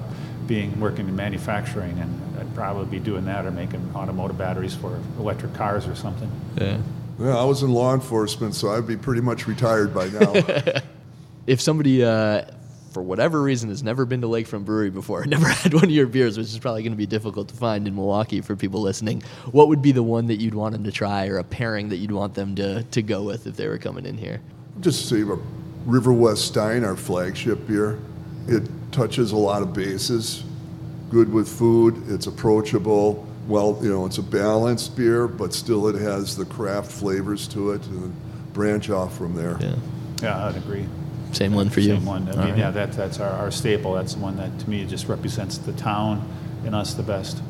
being 0.48 0.80
working 0.80 1.08
in 1.08 1.16
manufacturing, 1.16 1.98
and 2.00 2.40
I'd 2.40 2.54
probably 2.56 2.86
be 2.86 3.04
doing 3.04 3.26
that 3.26 3.46
or 3.46 3.52
making 3.52 3.92
automotive 3.96 4.38
batteries 4.38 4.76
for 4.76 5.00
electric 5.20 5.54
cars 5.54 5.88
or 5.88 5.96
something. 5.96 6.30
Yeah. 6.58 6.78
Yeah, 7.20 7.38
I 7.38 7.46
was 7.46 7.64
in 7.64 7.72
law 7.72 7.94
enforcement, 7.94 8.56
so 8.56 8.72
I'd 8.72 8.88
be 8.88 8.98
pretty 8.98 9.22
much 9.22 9.48
retired 9.48 9.94
by 9.94 10.10
now. 10.10 10.34
If 11.48 11.62
somebody, 11.62 12.04
uh, 12.04 12.46
for 12.92 13.04
whatever 13.04 13.40
reason, 13.40 13.70
has 13.70 13.84
never 13.84 14.06
been 14.06 14.22
to 14.22 14.28
Lakefront 14.28 14.66
Brewery 14.66 14.90
before, 14.90 15.26
never 15.28 15.48
had 15.48 15.76
one 15.76 15.84
of 15.84 15.92
your 15.92 16.08
beers, 16.08 16.40
which 16.40 16.48
is 16.48 16.58
probably 16.58 16.82
going 16.82 16.94
to 16.94 16.98
be 16.98 17.06
difficult 17.06 17.50
to 17.50 17.56
find 17.56 17.88
in 17.88 17.94
Milwaukee 17.94 18.42
for 18.42 18.56
people 18.56 18.82
listening, 18.82 19.22
what 19.52 19.68
would 19.68 19.82
be 19.82 19.92
the 19.92 20.02
one 20.02 20.26
that 20.26 20.38
you'd 20.38 20.56
want 20.56 20.74
them 20.74 20.84
to 20.86 20.92
try 20.92 21.28
or 21.28 21.38
a 21.38 21.44
pairing 21.44 21.90
that 21.90 21.98
you'd 21.98 22.12
want 22.12 22.34
them 22.34 22.56
to, 22.56 22.82
to 22.82 23.02
go 23.04 23.22
with 23.22 23.46
if 23.46 23.56
they 23.58 23.68
were 23.68 23.78
coming 23.78 24.08
in 24.08 24.18
here? 24.18 24.42
Just 24.80 25.08
say 25.08 25.22
a 25.22 25.38
Riverwest 25.86 26.38
Stein, 26.38 26.84
our 26.84 26.96
flagship 26.96 27.68
beer. 27.68 28.00
It 28.48 28.64
touches 28.96 29.34
a 29.34 29.38
lot 29.38 29.62
of 29.62 29.74
bases. 29.74 30.44
Good 31.10 31.32
with 31.32 31.48
food. 31.48 32.02
It's 32.08 32.28
approachable. 32.28 33.28
Well, 33.48 33.78
you 33.82 33.90
know, 33.90 34.06
it's 34.06 34.18
a 34.18 34.24
balanced 34.24 34.96
beer, 34.96 35.28
but 35.28 35.54
still 35.54 35.88
it 35.88 36.02
has 36.02 36.36
the 36.36 36.46
craft 36.46 36.92
flavors 36.92 37.48
to 37.50 37.72
it, 37.72 37.86
and 37.88 38.16
branch 38.54 38.90
off 38.90 39.16
from 39.16 39.36
there. 39.36 39.58
Yeah. 39.60 39.76
Yeah, 40.22 40.48
I'd 40.48 40.56
agree. 40.56 40.88
Same 41.34 41.54
one 41.54 41.70
for 41.70 41.82
you? 41.82 41.96
Same 41.96 42.06
one. 42.06 42.28
I 42.30 42.32
All 42.32 42.38
mean, 42.38 42.48
right. 42.52 42.58
yeah, 42.58 42.72
that, 42.72 42.94
that's 42.94 43.20
our, 43.20 43.30
our 43.30 43.52
staple. 43.52 43.94
That's 43.94 44.14
the 44.14 44.22
one 44.22 44.38
that, 44.38 44.58
to 44.60 44.70
me, 44.70 44.86
just 44.86 45.10
represents 45.10 45.58
the 45.58 45.74
town 45.74 46.28
and 46.64 46.74
us 46.74 46.94
the 46.94 47.04
best. 47.04 47.42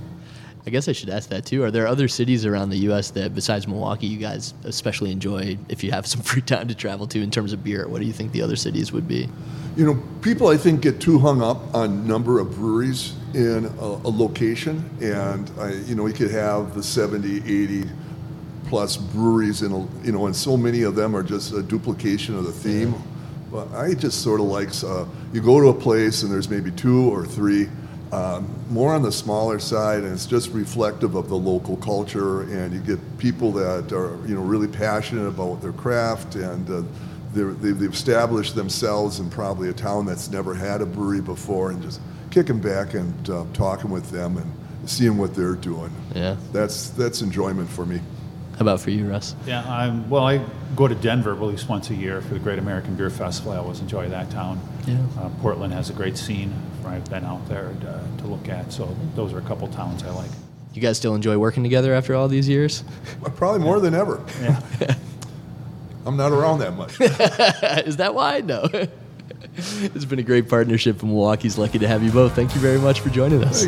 I 0.67 0.71
guess 0.71 0.88
I 0.88 0.93
should 0.93 1.10
ask 1.10 1.30
that 1.30 1.45
too. 1.45 1.63
Are 1.63 1.69
there 1.69 1.86
other 1.86 2.08
cities 2.08 2.45
around 2.45 2.69
the 2.69 2.78
U.S. 2.78 3.12
that, 3.12 3.36
besides 3.36 3.67
Milwaukee, 3.67 4.08
you 4.08 4.17
guys 4.17 4.54
especially 4.63 5.12
enjoy 5.12 5.58
if 5.69 5.84
you 5.84 5.91
have 5.91 6.08
some 6.13 6.21
free 6.21 6.41
time 6.41 6.67
to 6.67 6.75
travel 6.75 7.08
to 7.08 7.21
in 7.21 7.30
terms 7.32 7.54
of 7.54 7.63
beer? 7.63 7.88
What 7.88 8.01
do 8.01 8.08
you 8.08 8.13
think 8.13 8.32
the 8.32 8.41
other 8.41 8.56
cities 8.56 8.91
would 8.91 9.08
be? 9.08 9.30
You 9.78 9.86
know, 9.86 10.01
people 10.21 10.47
I 10.47 10.58
think 10.58 10.82
get 10.82 11.01
too 11.01 11.19
hung 11.19 11.41
up 11.41 11.75
on 11.75 12.08
number 12.08 12.39
of 12.39 12.56
breweries 12.56 13.13
in 13.34 13.65
a, 13.65 13.86
a 13.86 14.10
location, 14.10 14.89
and 15.01 15.51
I, 15.60 15.73
you 15.73 15.95
know, 15.95 16.04
we 16.04 16.13
could 16.13 16.32
have 16.32 16.73
the 16.73 16.82
70, 16.82 17.38
80 17.38 17.89
plus 18.67 18.97
breweries 18.97 19.62
in 19.62 19.71
a, 19.71 19.80
you 20.04 20.12
know, 20.12 20.25
and 20.25 20.36
so 20.36 20.58
many 20.58 20.84
of 20.84 20.95
them 20.95 21.15
are 21.15 21.23
just 21.23 21.54
a 21.54 21.62
duplication 21.62 22.36
of 22.36 22.45
the 22.45 22.51
theme. 22.51 22.95
But 23.51 23.71
I 23.73 23.93
just 23.93 24.21
sort 24.23 24.39
of 24.39 24.47
like 24.47 24.69
uh, 24.84 25.06
you 25.32 25.41
go 25.41 25.62
to 25.62 25.67
a 25.67 25.73
place 25.73 26.23
and 26.23 26.32
there's 26.32 26.49
maybe 26.49 26.71
two 26.71 27.13
or 27.13 27.25
three, 27.25 27.69
um, 28.15 28.47
more 28.69 28.93
on 28.93 29.01
the 29.01 29.12
smaller 29.12 29.60
side, 29.60 30.04
and 30.04 30.13
it's 30.13 30.25
just 30.25 30.49
reflective 30.51 31.15
of 31.15 31.28
the 31.30 31.38
local 31.38 31.78
culture, 31.78 32.41
and 32.43 32.73
you 32.73 32.80
get 32.80 32.99
people 33.17 33.51
that 33.54 33.91
are 33.91 34.15
you 34.28 34.36
know 34.36 34.41
really 34.41 34.67
passionate 34.67 35.28
about 35.28 35.62
their 35.62 35.73
craft 35.73 36.36
and. 36.36 36.69
Uh, 36.69 36.84
they're, 37.34 37.51
they've, 37.51 37.78
they've 37.78 37.93
established 37.93 38.56
themselves 38.56 39.19
in 39.19 39.30
probably 39.30 39.67
a 39.67 39.73
town 39.73 40.06
that's 40.06 40.32
never 40.32 40.54
had 40.54 40.82
a 40.82 40.86
brewery 40.86 41.19
before 41.19 41.71
and 41.71 41.82
just 41.82 41.99
kicking 42.32 42.62
back 42.62 42.93
and 42.93 43.30
uh, 43.30 43.43
talking 43.51 43.91
with 43.91 44.10
them 44.10 44.38
and 44.38 44.49
seeing 44.89 45.17
what 45.17 45.36
they're 45.36 45.56
doing. 45.56 45.91
Yeah. 46.15 46.38
That's, 46.54 46.91
that's 46.91 47.21
enjoyment 47.21 47.69
for 47.69 47.86
me. 47.86 47.99
How 48.54 48.62
about 48.62 48.80
for 48.80 48.89
you, 48.89 49.10
Russ? 49.10 49.36
Yeah, 49.45 49.69
I'm, 49.69 50.10
well, 50.10 50.25
I 50.25 50.41
go 50.78 50.88
to 50.88 50.95
Denver 50.95 51.34
at 51.34 51.41
least 51.41 51.67
once 51.67 51.89
a 51.89 51.95
year 51.95 52.21
for 52.21 52.34
the 52.34 52.39
Great 52.39 52.58
American 52.58 52.95
Beer 52.95 53.10
Festival. 53.10 53.51
I 53.51 53.58
always 53.58 53.82
enjoy 53.82 54.08
that 54.08 54.32
town. 54.32 54.62
Yeah. 54.88 54.97
Uh, 55.19 55.30
Portland 55.41 55.73
has 55.73 55.89
a 55.89 55.93
great 55.93 56.15
scene. 56.15 56.54
I've 56.88 57.10
been 57.10 57.26
out 57.26 57.48
there 57.48 57.74
uh, 57.88 58.17
to 58.21 58.28
look 58.28 58.50
at, 58.50 58.71
so 58.71 58.95
those 59.15 59.34
are 59.34 59.39
a 59.39 59.43
couple 59.43 59.67
towns 59.67 60.04
I 60.04 60.10
like. 60.12 60.32
You 60.74 60.82
guys 60.82 60.98
still 60.98 61.15
enjoy 61.15 61.38
working 61.38 61.63
together 61.63 61.93
after 61.93 62.15
all 62.15 62.28
these 62.28 62.50
years? 62.50 62.84
Probably 63.36 63.62
more 63.62 63.80
than 63.80 63.93
ever. 63.93 64.24
Yeah. 64.41 64.62
I'm 66.06 66.17
not 66.17 66.32
around 66.32 66.60
that 66.60 66.76
much. 66.76 67.00
Is 67.88 67.98
that 67.98 68.13
why? 68.13 68.41
No. 68.41 68.69
it's 69.56 70.06
been 70.06 70.19
a 70.19 70.24
great 70.24 70.50
partnership, 70.50 71.02
and 71.02 71.12
Milwaukee's 71.12 71.58
lucky 71.58 71.80
to 71.80 71.88
have 71.88 72.04
you 72.04 72.12
both. 72.12 72.36
Thank 72.36 72.54
you 72.56 72.62
very 72.62 72.80
much 72.80 73.00
for 73.00 73.10
joining 73.10 73.43
us. 73.43 73.65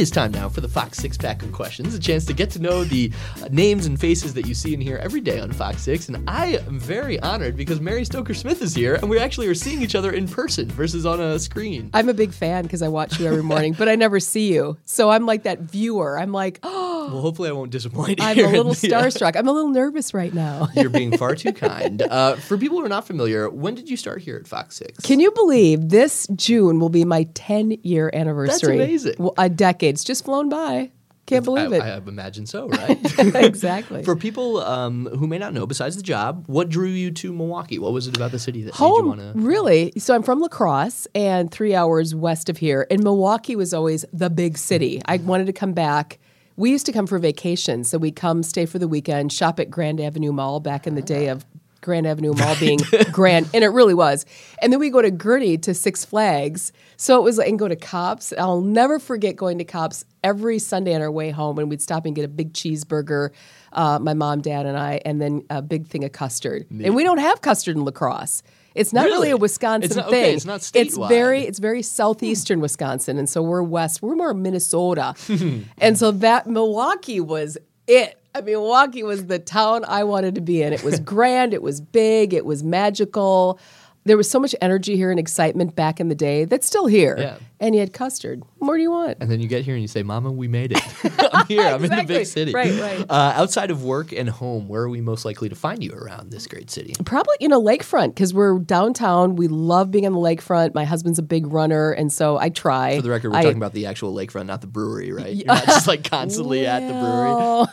Is 0.00 0.10
time 0.10 0.32
now 0.32 0.48
for 0.48 0.62
the 0.62 0.68
Fox 0.68 0.96
Six 0.96 1.18
Pack 1.18 1.42
of 1.42 1.52
Questions, 1.52 1.94
a 1.94 2.00
chance 2.00 2.24
to 2.24 2.32
get 2.32 2.48
to 2.52 2.58
know 2.58 2.84
the 2.84 3.12
uh, 3.42 3.48
names 3.50 3.84
and 3.84 4.00
faces 4.00 4.32
that 4.32 4.46
you 4.46 4.54
see 4.54 4.72
and 4.72 4.82
hear 4.82 4.96
every 4.96 5.20
day 5.20 5.40
on 5.40 5.52
Fox 5.52 5.82
Six. 5.82 6.08
And 6.08 6.24
I 6.26 6.56
am 6.66 6.80
very 6.80 7.20
honored 7.20 7.54
because 7.54 7.82
Mary 7.82 8.06
Stoker 8.06 8.32
Smith 8.32 8.62
is 8.62 8.74
here, 8.74 8.94
and 8.94 9.10
we 9.10 9.18
actually 9.18 9.46
are 9.48 9.54
seeing 9.54 9.82
each 9.82 9.94
other 9.94 10.12
in 10.12 10.26
person 10.26 10.68
versus 10.70 11.04
on 11.04 11.20
a 11.20 11.38
screen. 11.38 11.90
I'm 11.92 12.08
a 12.08 12.14
big 12.14 12.32
fan 12.32 12.62
because 12.62 12.80
I 12.80 12.88
watch 12.88 13.20
you 13.20 13.26
every 13.26 13.42
morning, 13.42 13.74
but 13.74 13.90
I 13.90 13.94
never 13.94 14.20
see 14.20 14.50
you. 14.54 14.78
So 14.86 15.10
I'm 15.10 15.26
like 15.26 15.42
that 15.42 15.58
viewer. 15.58 16.18
I'm 16.18 16.32
like, 16.32 16.60
oh, 16.62 16.79
Well, 17.12 17.22
hopefully, 17.22 17.48
I 17.48 17.52
won't 17.52 17.70
disappoint. 17.70 18.18
You. 18.20 18.24
I'm 18.24 18.36
here 18.36 18.46
a 18.46 18.50
little 18.50 18.74
the, 18.74 18.94
uh, 18.94 19.02
starstruck. 19.02 19.36
I'm 19.36 19.48
a 19.48 19.52
little 19.52 19.70
nervous 19.70 20.14
right 20.14 20.32
now. 20.32 20.68
You're 20.74 20.90
being 20.90 21.16
far 21.16 21.34
too 21.34 21.52
kind. 21.52 22.02
Uh, 22.02 22.36
for 22.36 22.56
people 22.56 22.78
who 22.78 22.84
are 22.84 22.88
not 22.88 23.06
familiar, 23.06 23.48
when 23.48 23.74
did 23.74 23.88
you 23.88 23.96
start 23.96 24.22
here 24.22 24.36
at 24.36 24.46
Fox 24.46 24.76
Six? 24.76 25.04
Can 25.04 25.20
you 25.20 25.30
believe 25.32 25.88
this 25.88 26.26
June 26.34 26.80
will 26.80 26.88
be 26.88 27.04
my 27.04 27.24
10 27.34 27.78
year 27.82 28.10
anniversary? 28.12 28.76
amazing. 28.76 29.16
Well, 29.18 29.34
a 29.38 29.48
decade's 29.48 30.04
just 30.04 30.24
flown 30.24 30.48
by. 30.48 30.90
Can't 31.30 31.44
believe 31.44 31.72
I, 31.72 31.76
it. 31.76 31.82
I 31.82 31.96
imagine 31.98 32.44
so, 32.44 32.68
right? 32.70 32.98
exactly. 33.36 34.02
For 34.02 34.16
people 34.16 34.58
um, 34.58 35.06
who 35.06 35.28
may 35.28 35.38
not 35.38 35.54
know, 35.54 35.64
besides 35.64 35.96
the 35.96 36.02
job, 36.02 36.44
what 36.48 36.68
drew 36.68 36.88
you 36.88 37.12
to 37.12 37.32
Milwaukee? 37.32 37.78
What 37.78 37.92
was 37.92 38.08
it 38.08 38.16
about 38.16 38.32
the 38.32 38.38
city 38.40 38.62
that 38.62 38.72
made 38.72 38.84
you 38.84 38.94
Home, 38.94 39.06
want 39.06 39.20
to? 39.20 39.32
really. 39.36 39.92
So 39.98 40.14
I'm 40.14 40.24
from 40.24 40.40
La 40.40 40.48
Crosse 40.48 41.06
and 41.14 41.48
three 41.50 41.72
hours 41.72 42.16
west 42.16 42.48
of 42.48 42.56
here. 42.56 42.86
And 42.90 43.04
Milwaukee 43.04 43.54
was 43.54 43.72
always 43.72 44.04
the 44.12 44.28
big 44.28 44.58
city. 44.58 45.00
I 45.04 45.18
wanted 45.18 45.46
to 45.46 45.52
come 45.52 45.72
back. 45.72 46.18
We 46.60 46.70
used 46.70 46.84
to 46.84 46.92
come 46.92 47.06
for 47.06 47.18
vacation. 47.18 47.84
So 47.84 47.96
we'd 47.96 48.16
come, 48.16 48.42
stay 48.42 48.66
for 48.66 48.78
the 48.78 48.86
weekend, 48.86 49.32
shop 49.32 49.58
at 49.58 49.70
Grand 49.70 49.98
Avenue 49.98 50.30
Mall 50.30 50.60
back 50.60 50.86
in 50.86 50.94
the 50.94 51.00
day 51.00 51.28
of 51.28 51.46
Grand 51.80 52.06
Avenue 52.06 52.34
Mall 52.34 52.54
being 52.60 52.80
grand, 53.12 53.48
and 53.54 53.64
it 53.64 53.68
really 53.68 53.94
was. 53.94 54.26
And 54.60 54.70
then 54.70 54.78
we 54.78 54.90
go 54.90 55.00
to 55.00 55.10
Gurnee 55.10 55.62
to 55.62 55.72
Six 55.72 56.04
Flags. 56.04 56.74
So 56.98 57.18
it 57.18 57.22
was 57.22 57.38
and 57.38 57.58
go 57.58 57.66
to 57.66 57.76
Kopp's. 57.76 58.34
I'll 58.36 58.60
never 58.60 58.98
forget 58.98 59.36
going 59.36 59.56
to 59.56 59.64
Kopp's 59.64 60.04
every 60.22 60.58
Sunday 60.58 60.94
on 60.94 61.00
our 61.00 61.10
way 61.10 61.30
home, 61.30 61.58
and 61.58 61.70
we'd 61.70 61.80
stop 61.80 62.04
and 62.04 62.14
get 62.14 62.26
a 62.26 62.28
big 62.28 62.52
cheeseburger, 62.52 63.30
uh, 63.72 63.98
my 63.98 64.12
mom, 64.12 64.42
dad, 64.42 64.66
and 64.66 64.76
I, 64.76 65.00
and 65.06 65.18
then 65.18 65.46
a 65.48 65.62
big 65.62 65.86
thing 65.86 66.04
of 66.04 66.12
custard. 66.12 66.66
And 66.88 66.94
we 66.94 67.04
don't 67.04 67.16
have 67.16 67.40
custard 67.40 67.76
in 67.76 67.86
La 67.86 67.90
Crosse. 67.90 68.42
It's 68.74 68.92
not 68.92 69.04
really, 69.06 69.16
Really? 69.16 69.30
a 69.30 69.36
Wisconsin 69.36 69.84
It's 69.84 69.96
not- 69.96 70.10
thing. 70.10 70.22
okay, 70.24 70.34
it's 70.34 70.44
not 70.44 70.70
It's 70.74 70.96
very 70.96 71.42
it's 71.42 71.58
very 71.58 71.82
southeastern 71.82 72.60
Wisconsin, 72.60 73.18
and 73.18 73.28
so 73.28 73.42
we're 73.42 73.62
west. 73.62 74.02
We're 74.02 74.14
more 74.16 74.34
Minnesota, 74.34 75.14
and 75.78 75.98
so 75.98 76.10
that 76.12 76.46
Milwaukee 76.46 77.20
was 77.20 77.58
it. 77.86 78.16
I 78.34 78.42
mean, 78.42 78.54
Milwaukee 78.54 79.02
was 79.02 79.26
the 79.26 79.40
town 79.40 79.84
I 79.88 80.04
wanted 80.04 80.36
to 80.36 80.40
be 80.40 80.62
in. 80.62 80.72
It 80.72 80.84
was 80.84 81.00
grand. 81.14 81.52
It 81.52 81.62
was 81.62 81.80
big. 81.80 82.32
It 82.32 82.44
was 82.46 82.62
magical. 82.62 83.58
There 84.04 84.16
was 84.16 84.30
so 84.30 84.38
much 84.38 84.54
energy 84.60 84.96
here 84.96 85.10
and 85.10 85.18
excitement 85.20 85.74
back 85.74 85.98
in 86.00 86.08
the 86.08 86.14
day 86.14 86.44
that's 86.44 86.66
still 86.66 86.86
here. 86.86 87.16
Yeah. 87.18 87.36
And 87.58 87.74
you 87.74 87.80
had 87.80 87.92
custard. 87.92 88.42
What 88.60 88.66
more 88.66 88.76
do 88.76 88.82
you 88.82 88.90
want? 88.90 89.16
And 89.20 89.30
then 89.30 89.40
you 89.40 89.48
get 89.48 89.64
here 89.64 89.72
and 89.72 89.80
you 89.80 89.88
say, 89.88 90.02
Mama, 90.02 90.30
we 90.30 90.46
made 90.46 90.72
it. 90.72 90.82
I'm 91.32 91.46
here. 91.46 91.62
I'm 91.62 91.82
in 91.82 91.90
the 91.90 92.04
big 92.06 92.26
city. 92.26 92.52
Right, 92.52 92.78
right. 92.78 93.06
Uh, 93.08 93.32
outside 93.34 93.70
of 93.70 93.82
work 93.82 94.12
and 94.12 94.28
home, 94.28 94.68
where 94.68 94.82
are 94.82 94.90
we 94.90 95.00
most 95.00 95.24
likely 95.24 95.48
to 95.48 95.54
find 95.54 95.82
you 95.82 95.94
around 95.94 96.30
this 96.30 96.46
great 96.46 96.70
city? 96.70 96.92
Probably, 97.06 97.34
you 97.40 97.48
know, 97.48 97.58
lakefront 97.58 98.08
because 98.08 98.34
we're 98.34 98.58
downtown. 98.58 99.36
We 99.36 99.48
love 99.48 99.90
being 99.90 100.04
on 100.04 100.12
the 100.12 100.18
lakefront. 100.18 100.74
My 100.74 100.84
husband's 100.84 101.18
a 101.18 101.22
big 101.22 101.46
runner, 101.46 101.92
and 101.92 102.12
so 102.12 102.36
I 102.36 102.50
try. 102.50 102.96
For 102.96 103.02
the 103.02 103.08
record, 103.08 103.30
we're 103.30 103.38
I- 103.38 103.44
talking 103.44 103.56
about 103.56 103.72
the 103.72 103.86
actual 103.86 104.14
lakefront, 104.14 104.44
not 104.44 104.60
the 104.60 104.66
brewery, 104.66 105.10
right? 105.10 105.34
You're 105.34 105.46
not 105.46 105.64
just 105.64 105.86
like 105.86 106.04
constantly 106.10 106.66
at 106.66 106.86
the 106.86 106.92
brewery. 106.92 107.64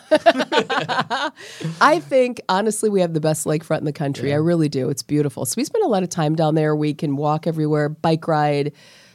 I 1.81 1.99
think 1.99 2.39
honestly, 2.47 2.89
we 2.89 3.01
have 3.01 3.13
the 3.13 3.19
best 3.19 3.45
lakefront 3.45 3.79
in 3.79 3.85
the 3.85 3.91
country. 3.91 4.31
I 4.31 4.37
really 4.37 4.69
do. 4.69 4.87
It's 4.87 5.03
beautiful. 5.03 5.45
So 5.45 5.55
we 5.57 5.65
spend 5.65 5.83
a 5.83 5.87
lot 5.87 6.03
of 6.03 6.09
time 6.09 6.35
down 6.35 6.55
there. 6.55 6.77
We 6.77 6.93
can 6.93 7.17
walk 7.17 7.45
everywhere, 7.45 7.89
bike 7.89 8.25
ride. 8.25 8.71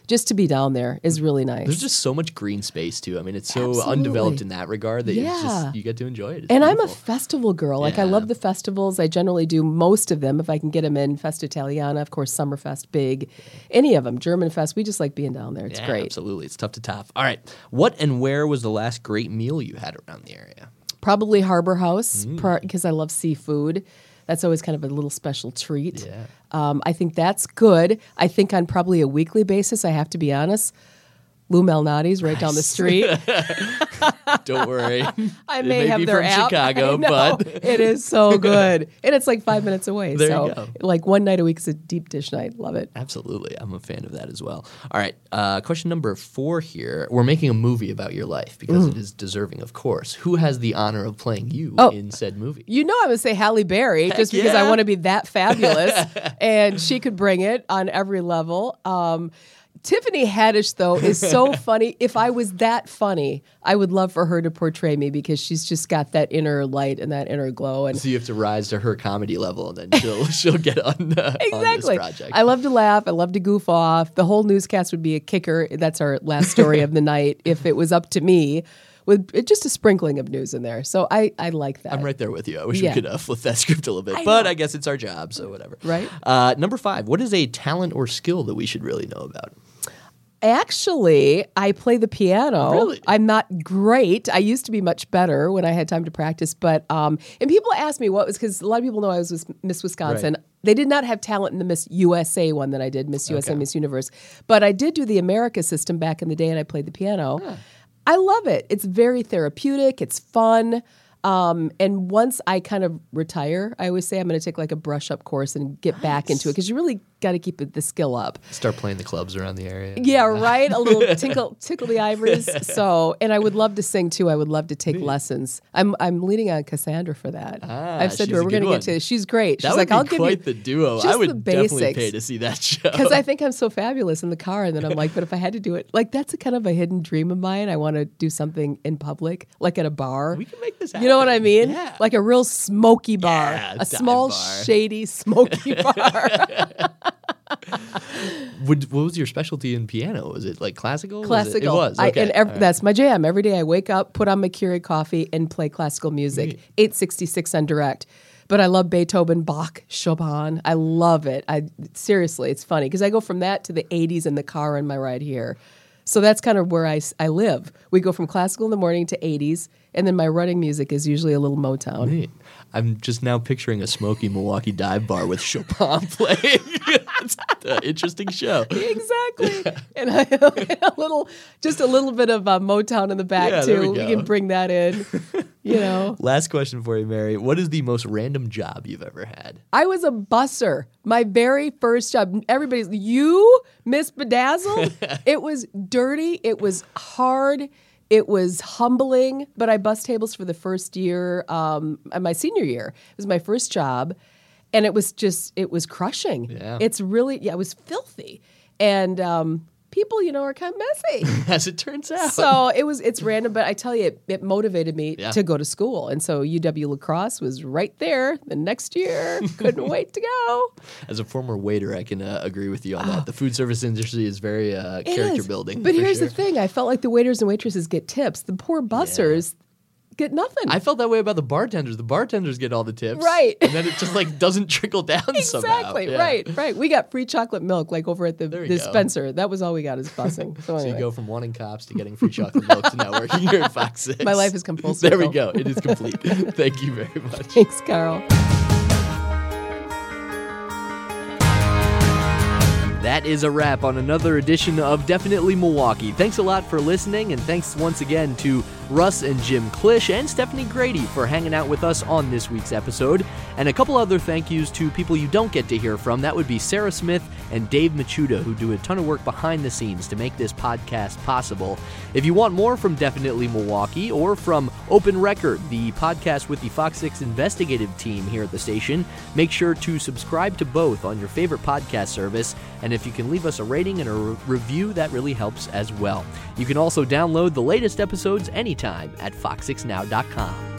Just 0.08 0.28
to 0.28 0.34
be 0.34 0.46
down 0.46 0.72
there 0.72 0.98
is 1.02 1.20
really 1.20 1.44
nice. 1.44 1.66
There's 1.66 1.80
just 1.80 2.00
so 2.00 2.12
much 2.12 2.34
green 2.34 2.60
space 2.62 3.00
too. 3.00 3.18
I 3.18 3.22
mean, 3.22 3.34
it's 3.36 3.52
so 3.52 3.70
Absolutely. 3.70 3.92
undeveloped 3.92 4.40
in 4.40 4.48
that 4.48 4.68
regard 4.68 5.06
that 5.06 5.14
Yeah. 5.14 5.40
just 5.42 5.74
you 5.76 5.82
get 5.82 5.96
to 5.98 6.06
enjoy 6.06 6.32
it. 6.34 6.38
It's 6.44 6.46
and 6.50 6.64
I'm 6.64 6.80
a 6.80 6.88
festival 6.88 7.52
girl. 7.52 7.80
Like 7.80 7.98
I 7.98 8.04
love 8.04 8.28
the 8.28 8.34
festivals. 8.34 8.98
I 8.98 9.06
generally 9.06 9.46
do 9.46 9.62
most 9.62 10.10
of 10.10 10.20
them 10.20 10.40
if 10.40 10.50
I 10.50 10.58
can 10.58 10.70
get 10.70 10.82
them 10.82 10.96
in. 10.96 11.16
Fest 11.16 11.42
Italiana, 11.44 12.00
of 12.00 12.10
course, 12.10 12.34
Summerfest, 12.36 12.86
big, 12.92 13.30
any 13.70 13.94
of 13.94 14.04
them. 14.04 14.18
German 14.18 14.50
Fest. 14.50 14.74
We 14.76 14.82
just 14.82 15.00
like 15.00 15.14
being 15.14 15.32
down 15.32 15.54
there. 15.54 15.66
It's 15.66 15.78
Yeah, 15.80 15.86
great. 15.86 16.04
Absolutely, 16.06 16.46
it's 16.46 16.56
tough 16.56 16.72
to 16.72 16.80
top. 16.80 17.08
All 17.16 17.22
right, 17.24 17.38
what 17.70 17.94
and 18.00 18.20
where 18.20 18.46
was 18.46 18.62
the 18.62 18.70
last 18.70 19.02
great 19.02 19.30
meal 19.30 19.62
you 19.62 19.76
had 19.76 19.96
around 20.08 20.24
the 20.24 20.34
area? 20.34 20.68
Probably 21.00 21.40
Harbor 21.40 21.76
House 21.76 22.24
Mm. 22.26 22.60
because 22.60 22.84
I 22.84 22.90
love 22.90 23.10
seafood. 23.10 23.84
That's 24.32 24.44
always 24.44 24.62
kind 24.62 24.74
of 24.74 24.82
a 24.82 24.88
little 24.88 25.10
special 25.10 25.50
treat. 25.50 26.06
Yeah. 26.06 26.24
Um, 26.52 26.80
I 26.86 26.94
think 26.94 27.14
that's 27.14 27.46
good. 27.46 28.00
I 28.16 28.28
think 28.28 28.54
on 28.54 28.64
probably 28.64 29.02
a 29.02 29.06
weekly 29.06 29.44
basis, 29.44 29.84
I 29.84 29.90
have 29.90 30.08
to 30.08 30.16
be 30.16 30.32
honest. 30.32 30.74
Lou 31.52 31.62
Malnati's 31.62 32.22
right 32.22 32.38
down 32.38 32.54
the 32.54 32.62
street. 32.62 33.06
Don't 34.44 34.68
worry, 34.68 35.02
I 35.48 35.62
may, 35.62 35.68
may 35.68 35.86
have 35.86 36.04
their 36.06 36.16
from 36.16 36.24
app. 36.26 36.50
Chicago, 36.50 36.96
know. 36.98 37.36
but- 37.36 37.46
it 37.64 37.80
is 37.80 38.04
so 38.04 38.38
good, 38.38 38.88
and 39.04 39.14
it's 39.14 39.26
like 39.26 39.42
five 39.44 39.64
minutes 39.64 39.86
away. 39.88 40.16
There 40.16 40.28
you 40.28 40.32
so, 40.48 40.54
go. 40.54 40.68
like 40.80 41.06
one 41.06 41.24
night 41.24 41.38
a 41.40 41.44
week 41.44 41.58
is 41.58 41.68
a 41.68 41.74
deep 41.74 42.08
dish 42.08 42.32
night. 42.32 42.58
Love 42.58 42.74
it. 42.74 42.90
Absolutely. 42.96 43.56
I'm 43.60 43.72
a 43.74 43.78
fan 43.80 44.04
of 44.04 44.12
that 44.12 44.28
as 44.28 44.42
well. 44.42 44.66
All 44.90 45.00
right. 45.00 45.14
Uh, 45.30 45.60
question 45.60 45.88
number 45.88 46.14
four 46.16 46.60
here. 46.60 47.06
We're 47.10 47.22
making 47.24 47.50
a 47.50 47.54
movie 47.54 47.90
about 47.90 48.14
your 48.14 48.26
life 48.26 48.58
because 48.58 48.86
it 48.88 48.96
is 48.96 49.12
deserving, 49.12 49.60
of 49.62 49.72
course. 49.72 50.14
Who 50.14 50.36
has 50.36 50.58
the 50.58 50.74
honor 50.74 51.04
of 51.04 51.16
playing 51.16 51.50
you 51.50 51.74
Oh. 51.78 51.90
in 51.90 52.10
said 52.10 52.36
movie? 52.36 52.64
You 52.66 52.84
know, 52.84 52.94
I 53.04 53.06
would 53.08 53.20
say 53.20 53.34
Halle 53.34 53.64
Berry 53.64 54.10
just 54.10 54.32
because 54.32 54.54
I 54.54 54.68
want 54.68 54.78
to 54.80 54.84
be 54.84 54.96
that 54.96 55.28
fabulous, 55.28 55.92
and 56.40 56.80
she 56.80 56.98
could 57.00 57.16
bring 57.16 57.40
it 57.42 57.64
on 57.68 57.88
every 57.88 58.20
level. 58.20 58.78
Um, 58.84 59.30
Tiffany 59.82 60.24
Haddish, 60.26 60.76
though, 60.76 60.96
is 60.96 61.18
so 61.18 61.52
funny. 61.64 61.96
If 61.98 62.16
I 62.16 62.30
was 62.30 62.52
that 62.54 62.88
funny, 62.88 63.42
I 63.64 63.74
would 63.74 63.90
love 63.90 64.12
for 64.12 64.26
her 64.26 64.40
to 64.40 64.50
portray 64.50 64.94
me 64.96 65.10
because 65.10 65.40
she's 65.40 65.64
just 65.64 65.88
got 65.88 66.12
that 66.12 66.30
inner 66.30 66.66
light 66.66 67.00
and 67.00 67.10
that 67.10 67.28
inner 67.28 67.50
glow. 67.50 67.86
And 67.86 67.98
So 67.98 68.08
you 68.08 68.14
have 68.16 68.26
to 68.26 68.34
rise 68.34 68.68
to 68.68 68.78
her 68.78 68.94
comedy 68.94 69.38
level, 69.38 69.70
and 69.76 69.90
then 69.92 70.00
she'll 70.00 70.24
she'll 70.30 70.58
get 70.58 70.78
on, 70.78 70.94
uh, 70.94 70.96
on 70.98 71.08
this 71.38 71.48
exactly, 71.52 71.96
project. 71.96 72.30
I 72.32 72.42
love 72.42 72.62
to 72.62 72.70
laugh. 72.70 73.04
I 73.06 73.10
love 73.10 73.32
to 73.32 73.40
goof 73.40 73.68
off. 73.68 74.14
The 74.14 74.24
whole 74.24 74.44
newscast 74.44 74.92
would 74.92 75.02
be 75.02 75.16
a 75.16 75.20
kicker. 75.20 75.66
That's 75.70 76.00
our 76.00 76.18
last 76.22 76.50
story 76.50 76.80
of 76.80 76.94
the 76.94 77.00
night. 77.14 77.40
If 77.44 77.66
it 77.66 77.74
was 77.74 77.90
up 77.90 78.10
to 78.10 78.20
me, 78.20 78.62
with 79.04 79.44
just 79.48 79.66
a 79.66 79.68
sprinkling 79.68 80.20
of 80.20 80.28
news 80.28 80.54
in 80.54 80.62
there. 80.62 80.84
So 80.84 81.08
I 81.10 81.32
I 81.40 81.50
like 81.50 81.82
that. 81.82 81.92
I'm 81.92 82.02
right 82.02 82.16
there 82.16 82.30
with 82.30 82.46
you. 82.46 82.60
I 82.60 82.66
wish 82.66 82.80
Yeah. 82.80 82.90
we 82.90 82.94
could 82.94 83.06
uh, 83.06 83.16
flip 83.16 83.40
that 83.40 83.58
script 83.58 83.88
a 83.88 83.90
little 83.90 84.04
bit, 84.04 84.14
I 84.14 84.24
but 84.24 84.44
know. 84.44 84.50
I 84.50 84.54
guess 84.54 84.76
it's 84.76 84.86
our 84.86 84.96
job, 84.96 85.32
so 85.34 85.48
whatever. 85.48 85.76
Right. 85.82 86.08
Uh, 86.22 86.54
number 86.56 86.76
five. 86.76 87.08
What 87.08 87.20
is 87.20 87.34
a 87.34 87.48
talent 87.48 87.94
or 87.94 88.06
skill 88.06 88.44
that 88.44 88.54
we 88.54 88.64
should 88.64 88.84
really 88.84 89.06
know 89.06 89.22
about? 89.22 89.54
Actually, 90.42 91.44
I 91.56 91.72
play 91.72 91.96
the 91.96 92.08
piano. 92.08 92.72
Really? 92.72 93.00
I'm 93.06 93.26
not 93.26 93.46
great. 93.62 94.28
I 94.28 94.38
used 94.38 94.66
to 94.66 94.72
be 94.72 94.80
much 94.80 95.10
better 95.10 95.52
when 95.52 95.64
I 95.64 95.70
had 95.70 95.88
time 95.88 96.04
to 96.04 96.10
practice. 96.10 96.52
But 96.54 96.84
um, 96.90 97.18
and 97.40 97.48
people 97.48 97.72
ask 97.74 98.00
me 98.00 98.08
what 98.08 98.26
was 98.26 98.36
because 98.36 98.60
a 98.60 98.66
lot 98.66 98.78
of 98.78 98.84
people 98.84 99.00
know 99.00 99.10
I 99.10 99.18
was 99.18 99.30
with 99.30 99.50
Miss 99.62 99.82
Wisconsin. 99.82 100.34
Right. 100.34 100.42
They 100.64 100.74
did 100.74 100.88
not 100.88 101.04
have 101.04 101.20
talent 101.20 101.52
in 101.52 101.58
the 101.58 101.64
Miss 101.64 101.88
USA 101.90 102.52
one 102.52 102.70
that 102.70 102.80
I 102.80 102.88
did, 102.88 103.08
Miss 103.08 103.28
USA, 103.30 103.52
Okay. 103.52 103.58
Miss 103.58 103.74
Universe. 103.74 104.10
But 104.46 104.62
I 104.62 104.72
did 104.72 104.94
do 104.94 105.04
the 105.04 105.18
America 105.18 105.62
system 105.62 105.98
back 105.98 106.22
in 106.22 106.28
the 106.28 106.36
day, 106.36 106.48
and 106.48 106.58
I 106.58 106.62
played 106.62 106.86
the 106.86 106.92
piano. 106.92 107.40
I 108.06 108.16
love 108.16 108.46
it. 108.46 108.66
It's 108.68 108.84
very 108.84 109.22
therapeutic. 109.22 110.00
It's 110.02 110.18
fun. 110.18 110.82
Um, 111.24 111.70
and 111.78 112.10
once 112.10 112.40
I 112.48 112.58
kind 112.58 112.82
of 112.82 112.98
retire, 113.12 113.74
I 113.78 113.86
always 113.88 114.08
say 114.08 114.18
I'm 114.18 114.26
going 114.26 114.38
to 114.40 114.44
take 114.44 114.58
like 114.58 114.72
a 114.72 114.76
brush 114.76 115.10
up 115.10 115.22
course 115.22 115.54
and 115.54 115.80
get 115.80 116.00
back 116.02 116.30
into 116.30 116.48
it 116.48 116.52
because 116.52 116.68
you 116.68 116.74
really 116.74 117.00
got 117.22 117.32
to 117.32 117.38
keep 117.38 117.60
it, 117.62 117.72
the 117.72 117.80
skill 117.80 118.14
up. 118.14 118.38
Start 118.50 118.76
playing 118.76 118.98
the 118.98 119.04
clubs 119.04 119.34
around 119.36 119.54
the 119.54 119.66
area. 119.66 119.94
Yeah, 119.96 120.24
right. 120.24 120.70
A 120.70 120.78
little 120.78 121.14
tinkle, 121.16 121.56
tickle 121.60 121.86
the 121.86 121.98
ivories. 121.98 122.48
So, 122.62 123.16
and 123.20 123.32
I 123.32 123.38
would 123.38 123.54
love 123.54 123.74
to 123.76 123.82
sing 123.82 124.10
too. 124.10 124.28
I 124.30 124.36
would 124.36 124.48
love 124.48 124.66
to 124.68 124.76
take 124.76 124.98
lessons. 125.00 125.60
I'm 125.74 125.94
I'm 126.00 126.22
leaning 126.22 126.50
on 126.50 126.64
Cassandra 126.64 127.14
for 127.14 127.30
that. 127.30 127.60
Ah, 127.62 127.98
I've 127.98 128.12
said 128.12 128.28
to 128.28 128.34
her, 128.36 128.44
we're 128.44 128.50
going 128.50 128.62
to 128.64 128.70
get 128.70 128.82
to. 128.82 129.00
She's 129.00 129.24
great. 129.26 129.60
She's 129.62 129.70
That 129.70 129.76
like, 129.76 129.88
would 129.90 129.96
I'll 129.96 130.04
be 130.04 130.10
give 130.10 130.18
quite 130.18 130.38
you 130.38 130.44
the 130.44 130.54
duo. 130.54 131.00
I 131.00 131.16
would 131.16 131.44
definitely 131.44 131.94
pay 131.94 132.10
to 132.10 132.20
see 132.20 132.38
that 132.38 132.62
show. 132.62 132.90
because 132.90 133.12
I 133.12 133.22
think 133.22 133.40
I'm 133.42 133.52
so 133.52 133.70
fabulous 133.70 134.22
in 134.22 134.30
the 134.30 134.36
car, 134.36 134.64
and 134.64 134.76
then 134.76 134.84
I'm 134.84 134.92
like, 134.96 135.14
but 135.14 135.22
if 135.22 135.32
I 135.32 135.36
had 135.36 135.52
to 135.54 135.60
do 135.60 135.74
it, 135.74 135.88
like 135.92 136.12
that's 136.12 136.34
a 136.34 136.36
kind 136.36 136.56
of 136.56 136.66
a 136.66 136.72
hidden 136.72 137.02
dream 137.02 137.30
of 137.30 137.38
mine. 137.38 137.68
I 137.68 137.76
want 137.76 137.96
to 137.96 138.04
do 138.06 138.28
something 138.30 138.78
in 138.84 138.96
public, 138.96 139.48
like 139.60 139.78
at 139.78 139.86
a 139.86 139.90
bar. 139.90 140.34
we 140.36 140.44
can 140.44 140.60
make 140.60 140.78
this 140.78 140.92
happen. 140.92 141.02
You 141.04 141.08
know 141.10 141.18
what 141.18 141.28
I 141.28 141.38
mean? 141.38 141.70
Yeah. 141.70 141.96
Like 142.00 142.14
a 142.14 142.20
real 142.22 142.44
smoky 142.44 143.16
bar, 143.16 143.52
Yeah, 143.52 143.76
a 143.80 143.84
small, 143.86 144.28
bar. 144.30 144.64
shady, 144.64 145.04
smoky 145.06 145.74
bar. 145.82 146.46
Would, 148.66 148.90
what 148.92 149.04
was 149.04 149.18
your 149.18 149.26
specialty 149.26 149.74
in 149.74 149.86
piano? 149.86 150.32
Was 150.32 150.44
it 150.44 150.60
like 150.60 150.76
classical? 150.76 151.20
Was 151.20 151.26
it- 151.26 151.28
classical. 151.28 151.74
It, 151.74 151.76
was. 151.76 151.98
I, 151.98 152.08
and 152.08 152.30
ev- 152.30 152.48
right. 152.48 152.60
that's 152.60 152.82
my 152.82 152.92
jam. 152.92 153.24
Every 153.24 153.42
day 153.42 153.58
I 153.58 153.62
wake 153.62 153.90
up, 153.90 154.12
put 154.12 154.28
on 154.28 154.40
my 154.40 154.48
Keurig 154.48 154.82
coffee, 154.82 155.28
and 155.32 155.50
play 155.50 155.68
classical 155.68 156.10
music. 156.10 156.60
866 156.78 157.54
on 157.54 157.66
direct. 157.66 158.06
But 158.48 158.60
I 158.60 158.66
love 158.66 158.90
Beethoven, 158.90 159.42
Bach, 159.42 159.82
Chopin. 159.88 160.60
I 160.64 160.74
love 160.74 161.26
it. 161.26 161.44
I 161.48 161.68
seriously, 161.94 162.50
it's 162.50 162.64
funny 162.64 162.86
because 162.86 163.02
I 163.02 163.08
go 163.10 163.20
from 163.20 163.38
that 163.38 163.64
to 163.64 163.72
the 163.72 163.84
80s 163.84 164.26
in 164.26 164.34
the 164.34 164.42
car 164.42 164.76
on 164.76 164.86
my 164.86 164.96
ride 164.96 165.22
here. 165.22 165.56
So 166.04 166.20
that's 166.20 166.40
kind 166.40 166.58
of 166.58 166.70
where 166.72 166.86
I, 166.86 167.00
I 167.20 167.28
live. 167.28 167.72
We 167.90 168.00
go 168.00 168.12
from 168.12 168.26
classical 168.26 168.66
in 168.66 168.70
the 168.70 168.76
morning 168.76 169.06
to 169.06 169.18
80s, 169.18 169.68
and 169.94 170.06
then 170.06 170.16
my 170.16 170.26
running 170.26 170.58
music 170.58 170.92
is 170.92 171.06
usually 171.06 171.32
a 171.32 171.40
little 171.40 171.56
Motown. 171.56 172.08
Neat. 172.08 172.30
I'm 172.74 172.98
just 173.00 173.22
now 173.22 173.38
picturing 173.38 173.82
a 173.82 173.86
smoky 173.86 174.28
Milwaukee 174.28 174.72
dive 174.72 175.06
bar 175.06 175.26
with 175.26 175.40
Chopin 175.40 176.06
playing. 176.10 176.38
It's 177.22 177.36
an 177.64 177.82
interesting 177.82 178.28
show. 178.30 178.64
Exactly. 178.70 179.72
and 179.96 180.10
I, 180.10 180.22
a 180.82 180.92
little, 180.96 181.28
just 181.60 181.80
a 181.80 181.86
little 181.86 182.12
bit 182.12 182.30
of 182.30 182.48
uh, 182.48 182.58
Motown 182.60 183.10
in 183.10 183.18
the 183.18 183.24
back 183.24 183.50
Yeah, 183.50 183.60
too. 183.62 183.80
we 183.80 183.88
we 183.90 183.96
can 184.06 184.24
bring 184.24 184.48
that 184.48 184.70
in. 184.70 185.04
You 185.62 185.76
know. 185.76 186.16
Last 186.18 186.48
question 186.48 186.82
for 186.82 186.98
you, 186.98 187.06
Mary. 187.06 187.36
What 187.36 187.58
is 187.58 187.68
the 187.68 187.82
most 187.82 188.04
random 188.06 188.48
job 188.48 188.86
you've 188.86 189.02
ever 189.02 189.24
had? 189.24 189.60
I 189.72 189.86
was 189.86 190.02
a 190.02 190.10
busser. 190.10 190.84
My 191.04 191.22
very 191.24 191.70
first 191.80 192.12
job. 192.12 192.42
Everybody's 192.48 192.88
you, 192.88 193.60
Miss 193.84 194.10
Bedazzled. 194.10 194.92
it 195.26 195.40
was 195.42 195.66
dirty. 195.88 196.40
It 196.42 196.60
was 196.60 196.82
hard. 196.96 197.68
It 198.12 198.28
was 198.28 198.60
humbling. 198.60 199.46
But 199.56 199.70
I 199.70 199.78
bus 199.78 200.02
tables 200.02 200.34
for 200.34 200.44
the 200.44 200.52
first 200.52 200.96
year, 200.96 201.46
um, 201.48 201.98
my 202.20 202.34
senior 202.34 202.62
year. 202.62 202.92
It 203.12 203.16
was 203.16 203.26
my 203.26 203.38
first 203.38 203.72
job, 203.72 204.14
and 204.74 204.84
it 204.84 204.92
was 204.92 205.12
just 205.12 205.54
it 205.56 205.70
was 205.70 205.86
crushing. 205.86 206.50
Yeah. 206.50 206.76
It's 206.78 207.00
really 207.00 207.38
yeah. 207.40 207.52
It 207.52 207.58
was 207.58 207.72
filthy, 207.72 208.42
and 208.78 209.18
um, 209.18 209.66
people 209.92 210.20
you 210.22 210.32
know 210.32 210.42
are 210.42 210.52
kind 210.54 210.74
of 210.74 210.80
messy. 210.80 211.42
As 211.52 211.68
it 211.68 211.78
turns 211.78 212.10
out. 212.10 212.30
so 212.32 212.68
it 212.74 212.82
was 212.84 213.00
it's 213.00 213.22
random, 213.22 213.52
but 213.52 213.64
I 213.66 213.72
tell 213.74 213.94
you, 213.94 214.06
it, 214.06 214.20
it 214.26 214.42
motivated 214.42 214.96
me 214.96 215.14
Yeah. 215.18 215.30
to 215.30 215.42
go 215.44 215.56
to 215.56 215.64
school, 215.64 216.08
and 216.08 216.20
so 216.20 216.42
UW 216.42 216.88
La 216.88 216.96
Crosse 216.96 217.40
was 217.40 217.62
right 217.62 217.96
there 218.00 218.38
the 218.46 218.56
next 218.56 218.96
year. 218.96 219.40
Couldn't 219.58 219.88
wait 219.88 220.12
to 220.14 220.20
go. 220.20 220.72
As 221.08 221.20
a 221.20 221.24
former 221.24 221.56
waiter, 221.56 221.94
I 221.94 222.02
can 222.02 222.20
uh, 222.20 222.40
agree 222.42 222.68
with 222.68 222.84
you 222.84 222.96
on 222.96 223.06
that. 223.06 223.26
The 223.26 223.32
food 223.32 223.54
service 223.54 223.84
industry 223.84 224.24
is 224.24 224.40
very 224.40 224.74
uh, 224.74 225.02
character 225.04 225.40
is. 225.40 225.46
building. 225.46 225.82
But 225.82 225.94
here's 225.94 226.18
sure. 226.18 226.26
the 226.28 226.34
thing: 226.34 226.58
I 226.58 226.66
felt 226.66 226.88
like 226.88 227.02
the 227.02 227.10
waiters 227.10 227.40
and 227.40 227.48
waitresses 227.48 227.86
get 227.86 228.08
tips. 228.08 228.42
The 228.42 228.54
poor 228.54 228.82
bussers, 228.82 229.54
get 230.16 230.32
nothing. 230.32 230.64
I 230.68 230.78
felt 230.78 230.98
that 230.98 231.08
way 231.08 231.18
about 231.18 231.36
the 231.36 231.42
bartenders. 231.42 231.96
The 231.96 232.02
bartenders 232.02 232.58
get 232.58 232.72
all 232.72 232.84
the 232.84 232.92
tips, 232.92 233.24
Right. 233.24 233.56
And 233.60 233.72
then 233.72 233.86
it 233.86 233.94
just 233.98 234.14
like 234.14 234.38
doesn't 234.38 234.68
trickle 234.68 235.02
down 235.02 235.22
exactly. 235.28 236.10
Yeah. 236.10 236.18
Right. 236.18 236.56
Right. 236.56 236.76
We 236.76 236.88
got 236.88 237.10
free 237.10 237.26
chocolate 237.26 237.62
milk 237.62 237.90
like 237.90 238.08
over 238.08 238.26
at 238.26 238.38
the, 238.38 238.48
dispenser. 238.48 239.26
go. 239.26 239.32
That 239.32 239.50
was 239.50 239.62
all 239.62 239.72
we 239.72 239.82
got 239.82 239.98
is 239.98 240.08
busing. 240.08 240.52
So, 240.62 240.78
So 240.78 240.86
you 240.86 240.94
go 240.98 241.10
from 241.10 241.26
wanting 241.26 241.52
cops 241.52 241.86
to 241.86 241.94
getting 241.94 242.16
free 242.16 242.30
chocolate 242.30 242.66
milk 242.68 242.84
to 242.90 242.96
now 242.96 243.10
working 243.12 243.40
here 243.48 243.62
at 243.62 243.72
Fox 243.74 244.02
Six. 244.02 244.24
My 244.24 244.34
life 244.34 244.52
has 244.52 244.62
come 244.62 244.76
full 244.76 244.94
There 244.94 245.18
we 245.18 245.28
go. 245.28 245.50
It 245.54 245.66
is 245.66 245.78
complete. 245.80 246.20
Thank 246.22 246.82
you 246.82 246.92
very 246.92 247.20
much. 247.20 247.46
Thanks, 247.46 247.80
Carl. 247.80 248.22
That 253.02 253.26
is 253.26 253.42
a 253.42 253.50
wrap 253.50 253.82
on 253.82 253.98
another 253.98 254.38
edition 254.38 254.78
of 254.78 255.06
Definitely 255.06 255.56
Milwaukee. 255.56 256.12
Thanks 256.12 256.38
a 256.38 256.42
lot 256.42 256.64
for 256.64 256.80
listening, 256.80 257.32
and 257.32 257.42
thanks 257.42 257.74
once 257.74 258.00
again 258.00 258.36
to 258.36 258.62
Russ 258.90 259.22
and 259.22 259.40
Jim 259.42 259.70
Klisch 259.70 260.12
and 260.12 260.28
Stephanie 260.28 260.64
Grady 260.64 261.00
for 261.00 261.26
hanging 261.26 261.54
out 261.54 261.68
with 261.68 261.84
us 261.84 262.02
on 262.02 262.30
this 262.30 262.50
week's 262.50 262.72
episode. 262.72 263.24
And 263.56 263.68
a 263.68 263.72
couple 263.72 263.96
other 263.96 264.18
thank 264.18 264.50
yous 264.50 264.70
to 264.72 264.90
people 264.90 265.16
you 265.16 265.28
don't 265.28 265.52
get 265.52 265.68
to 265.68 265.78
hear 265.78 265.98
from. 265.98 266.20
That 266.20 266.34
would 266.34 266.48
be 266.48 266.58
Sarah 266.58 266.92
Smith 266.92 267.22
and 267.50 267.68
Dave 267.68 267.92
Machuda, 267.92 268.42
who 268.42 268.54
do 268.54 268.72
a 268.72 268.78
ton 268.78 268.98
of 268.98 269.06
work 269.06 269.22
behind 269.24 269.64
the 269.64 269.70
scenes 269.70 270.08
to 270.08 270.16
make 270.16 270.36
this 270.36 270.52
podcast 270.52 271.22
possible. 271.24 271.78
If 272.14 272.24
you 272.24 272.34
want 272.34 272.54
more 272.54 272.76
from 272.76 272.94
Definitely 272.94 273.48
Milwaukee 273.48 274.10
or 274.10 274.36
from 274.36 274.70
Open 274.90 275.20
Record, 275.20 275.60
the 275.68 275.92
podcast 275.92 276.48
with 276.48 276.60
the 276.60 276.68
Fox 276.70 276.98
6 276.98 277.22
investigative 277.22 277.94
team 277.98 278.26
here 278.26 278.42
at 278.42 278.50
the 278.50 278.58
station, 278.58 279.04
make 279.34 279.50
sure 279.50 279.74
to 279.74 279.98
subscribe 279.98 280.56
to 280.58 280.64
both 280.64 281.04
on 281.04 281.18
your 281.18 281.28
favorite 281.28 281.62
podcast 281.62 282.08
service. 282.08 282.54
And 282.82 282.92
if 282.92 283.06
you 283.06 283.12
can 283.12 283.30
leave 283.30 283.46
us 283.46 283.58
a 283.58 283.64
rating 283.64 284.00
and 284.00 284.08
a 284.08 284.12
re- 284.12 284.36
review, 284.46 284.92
that 284.94 285.10
really 285.10 285.34
helps 285.34 285.68
as 285.68 285.92
well. 285.92 286.24
You 286.56 286.66
can 286.66 286.76
also 286.76 287.04
download 287.04 287.54
the 287.54 287.62
latest 287.62 288.00
episodes 288.00 288.48
anytime 288.82 289.12
at 289.20 289.32
fox6now.com. 289.32 290.71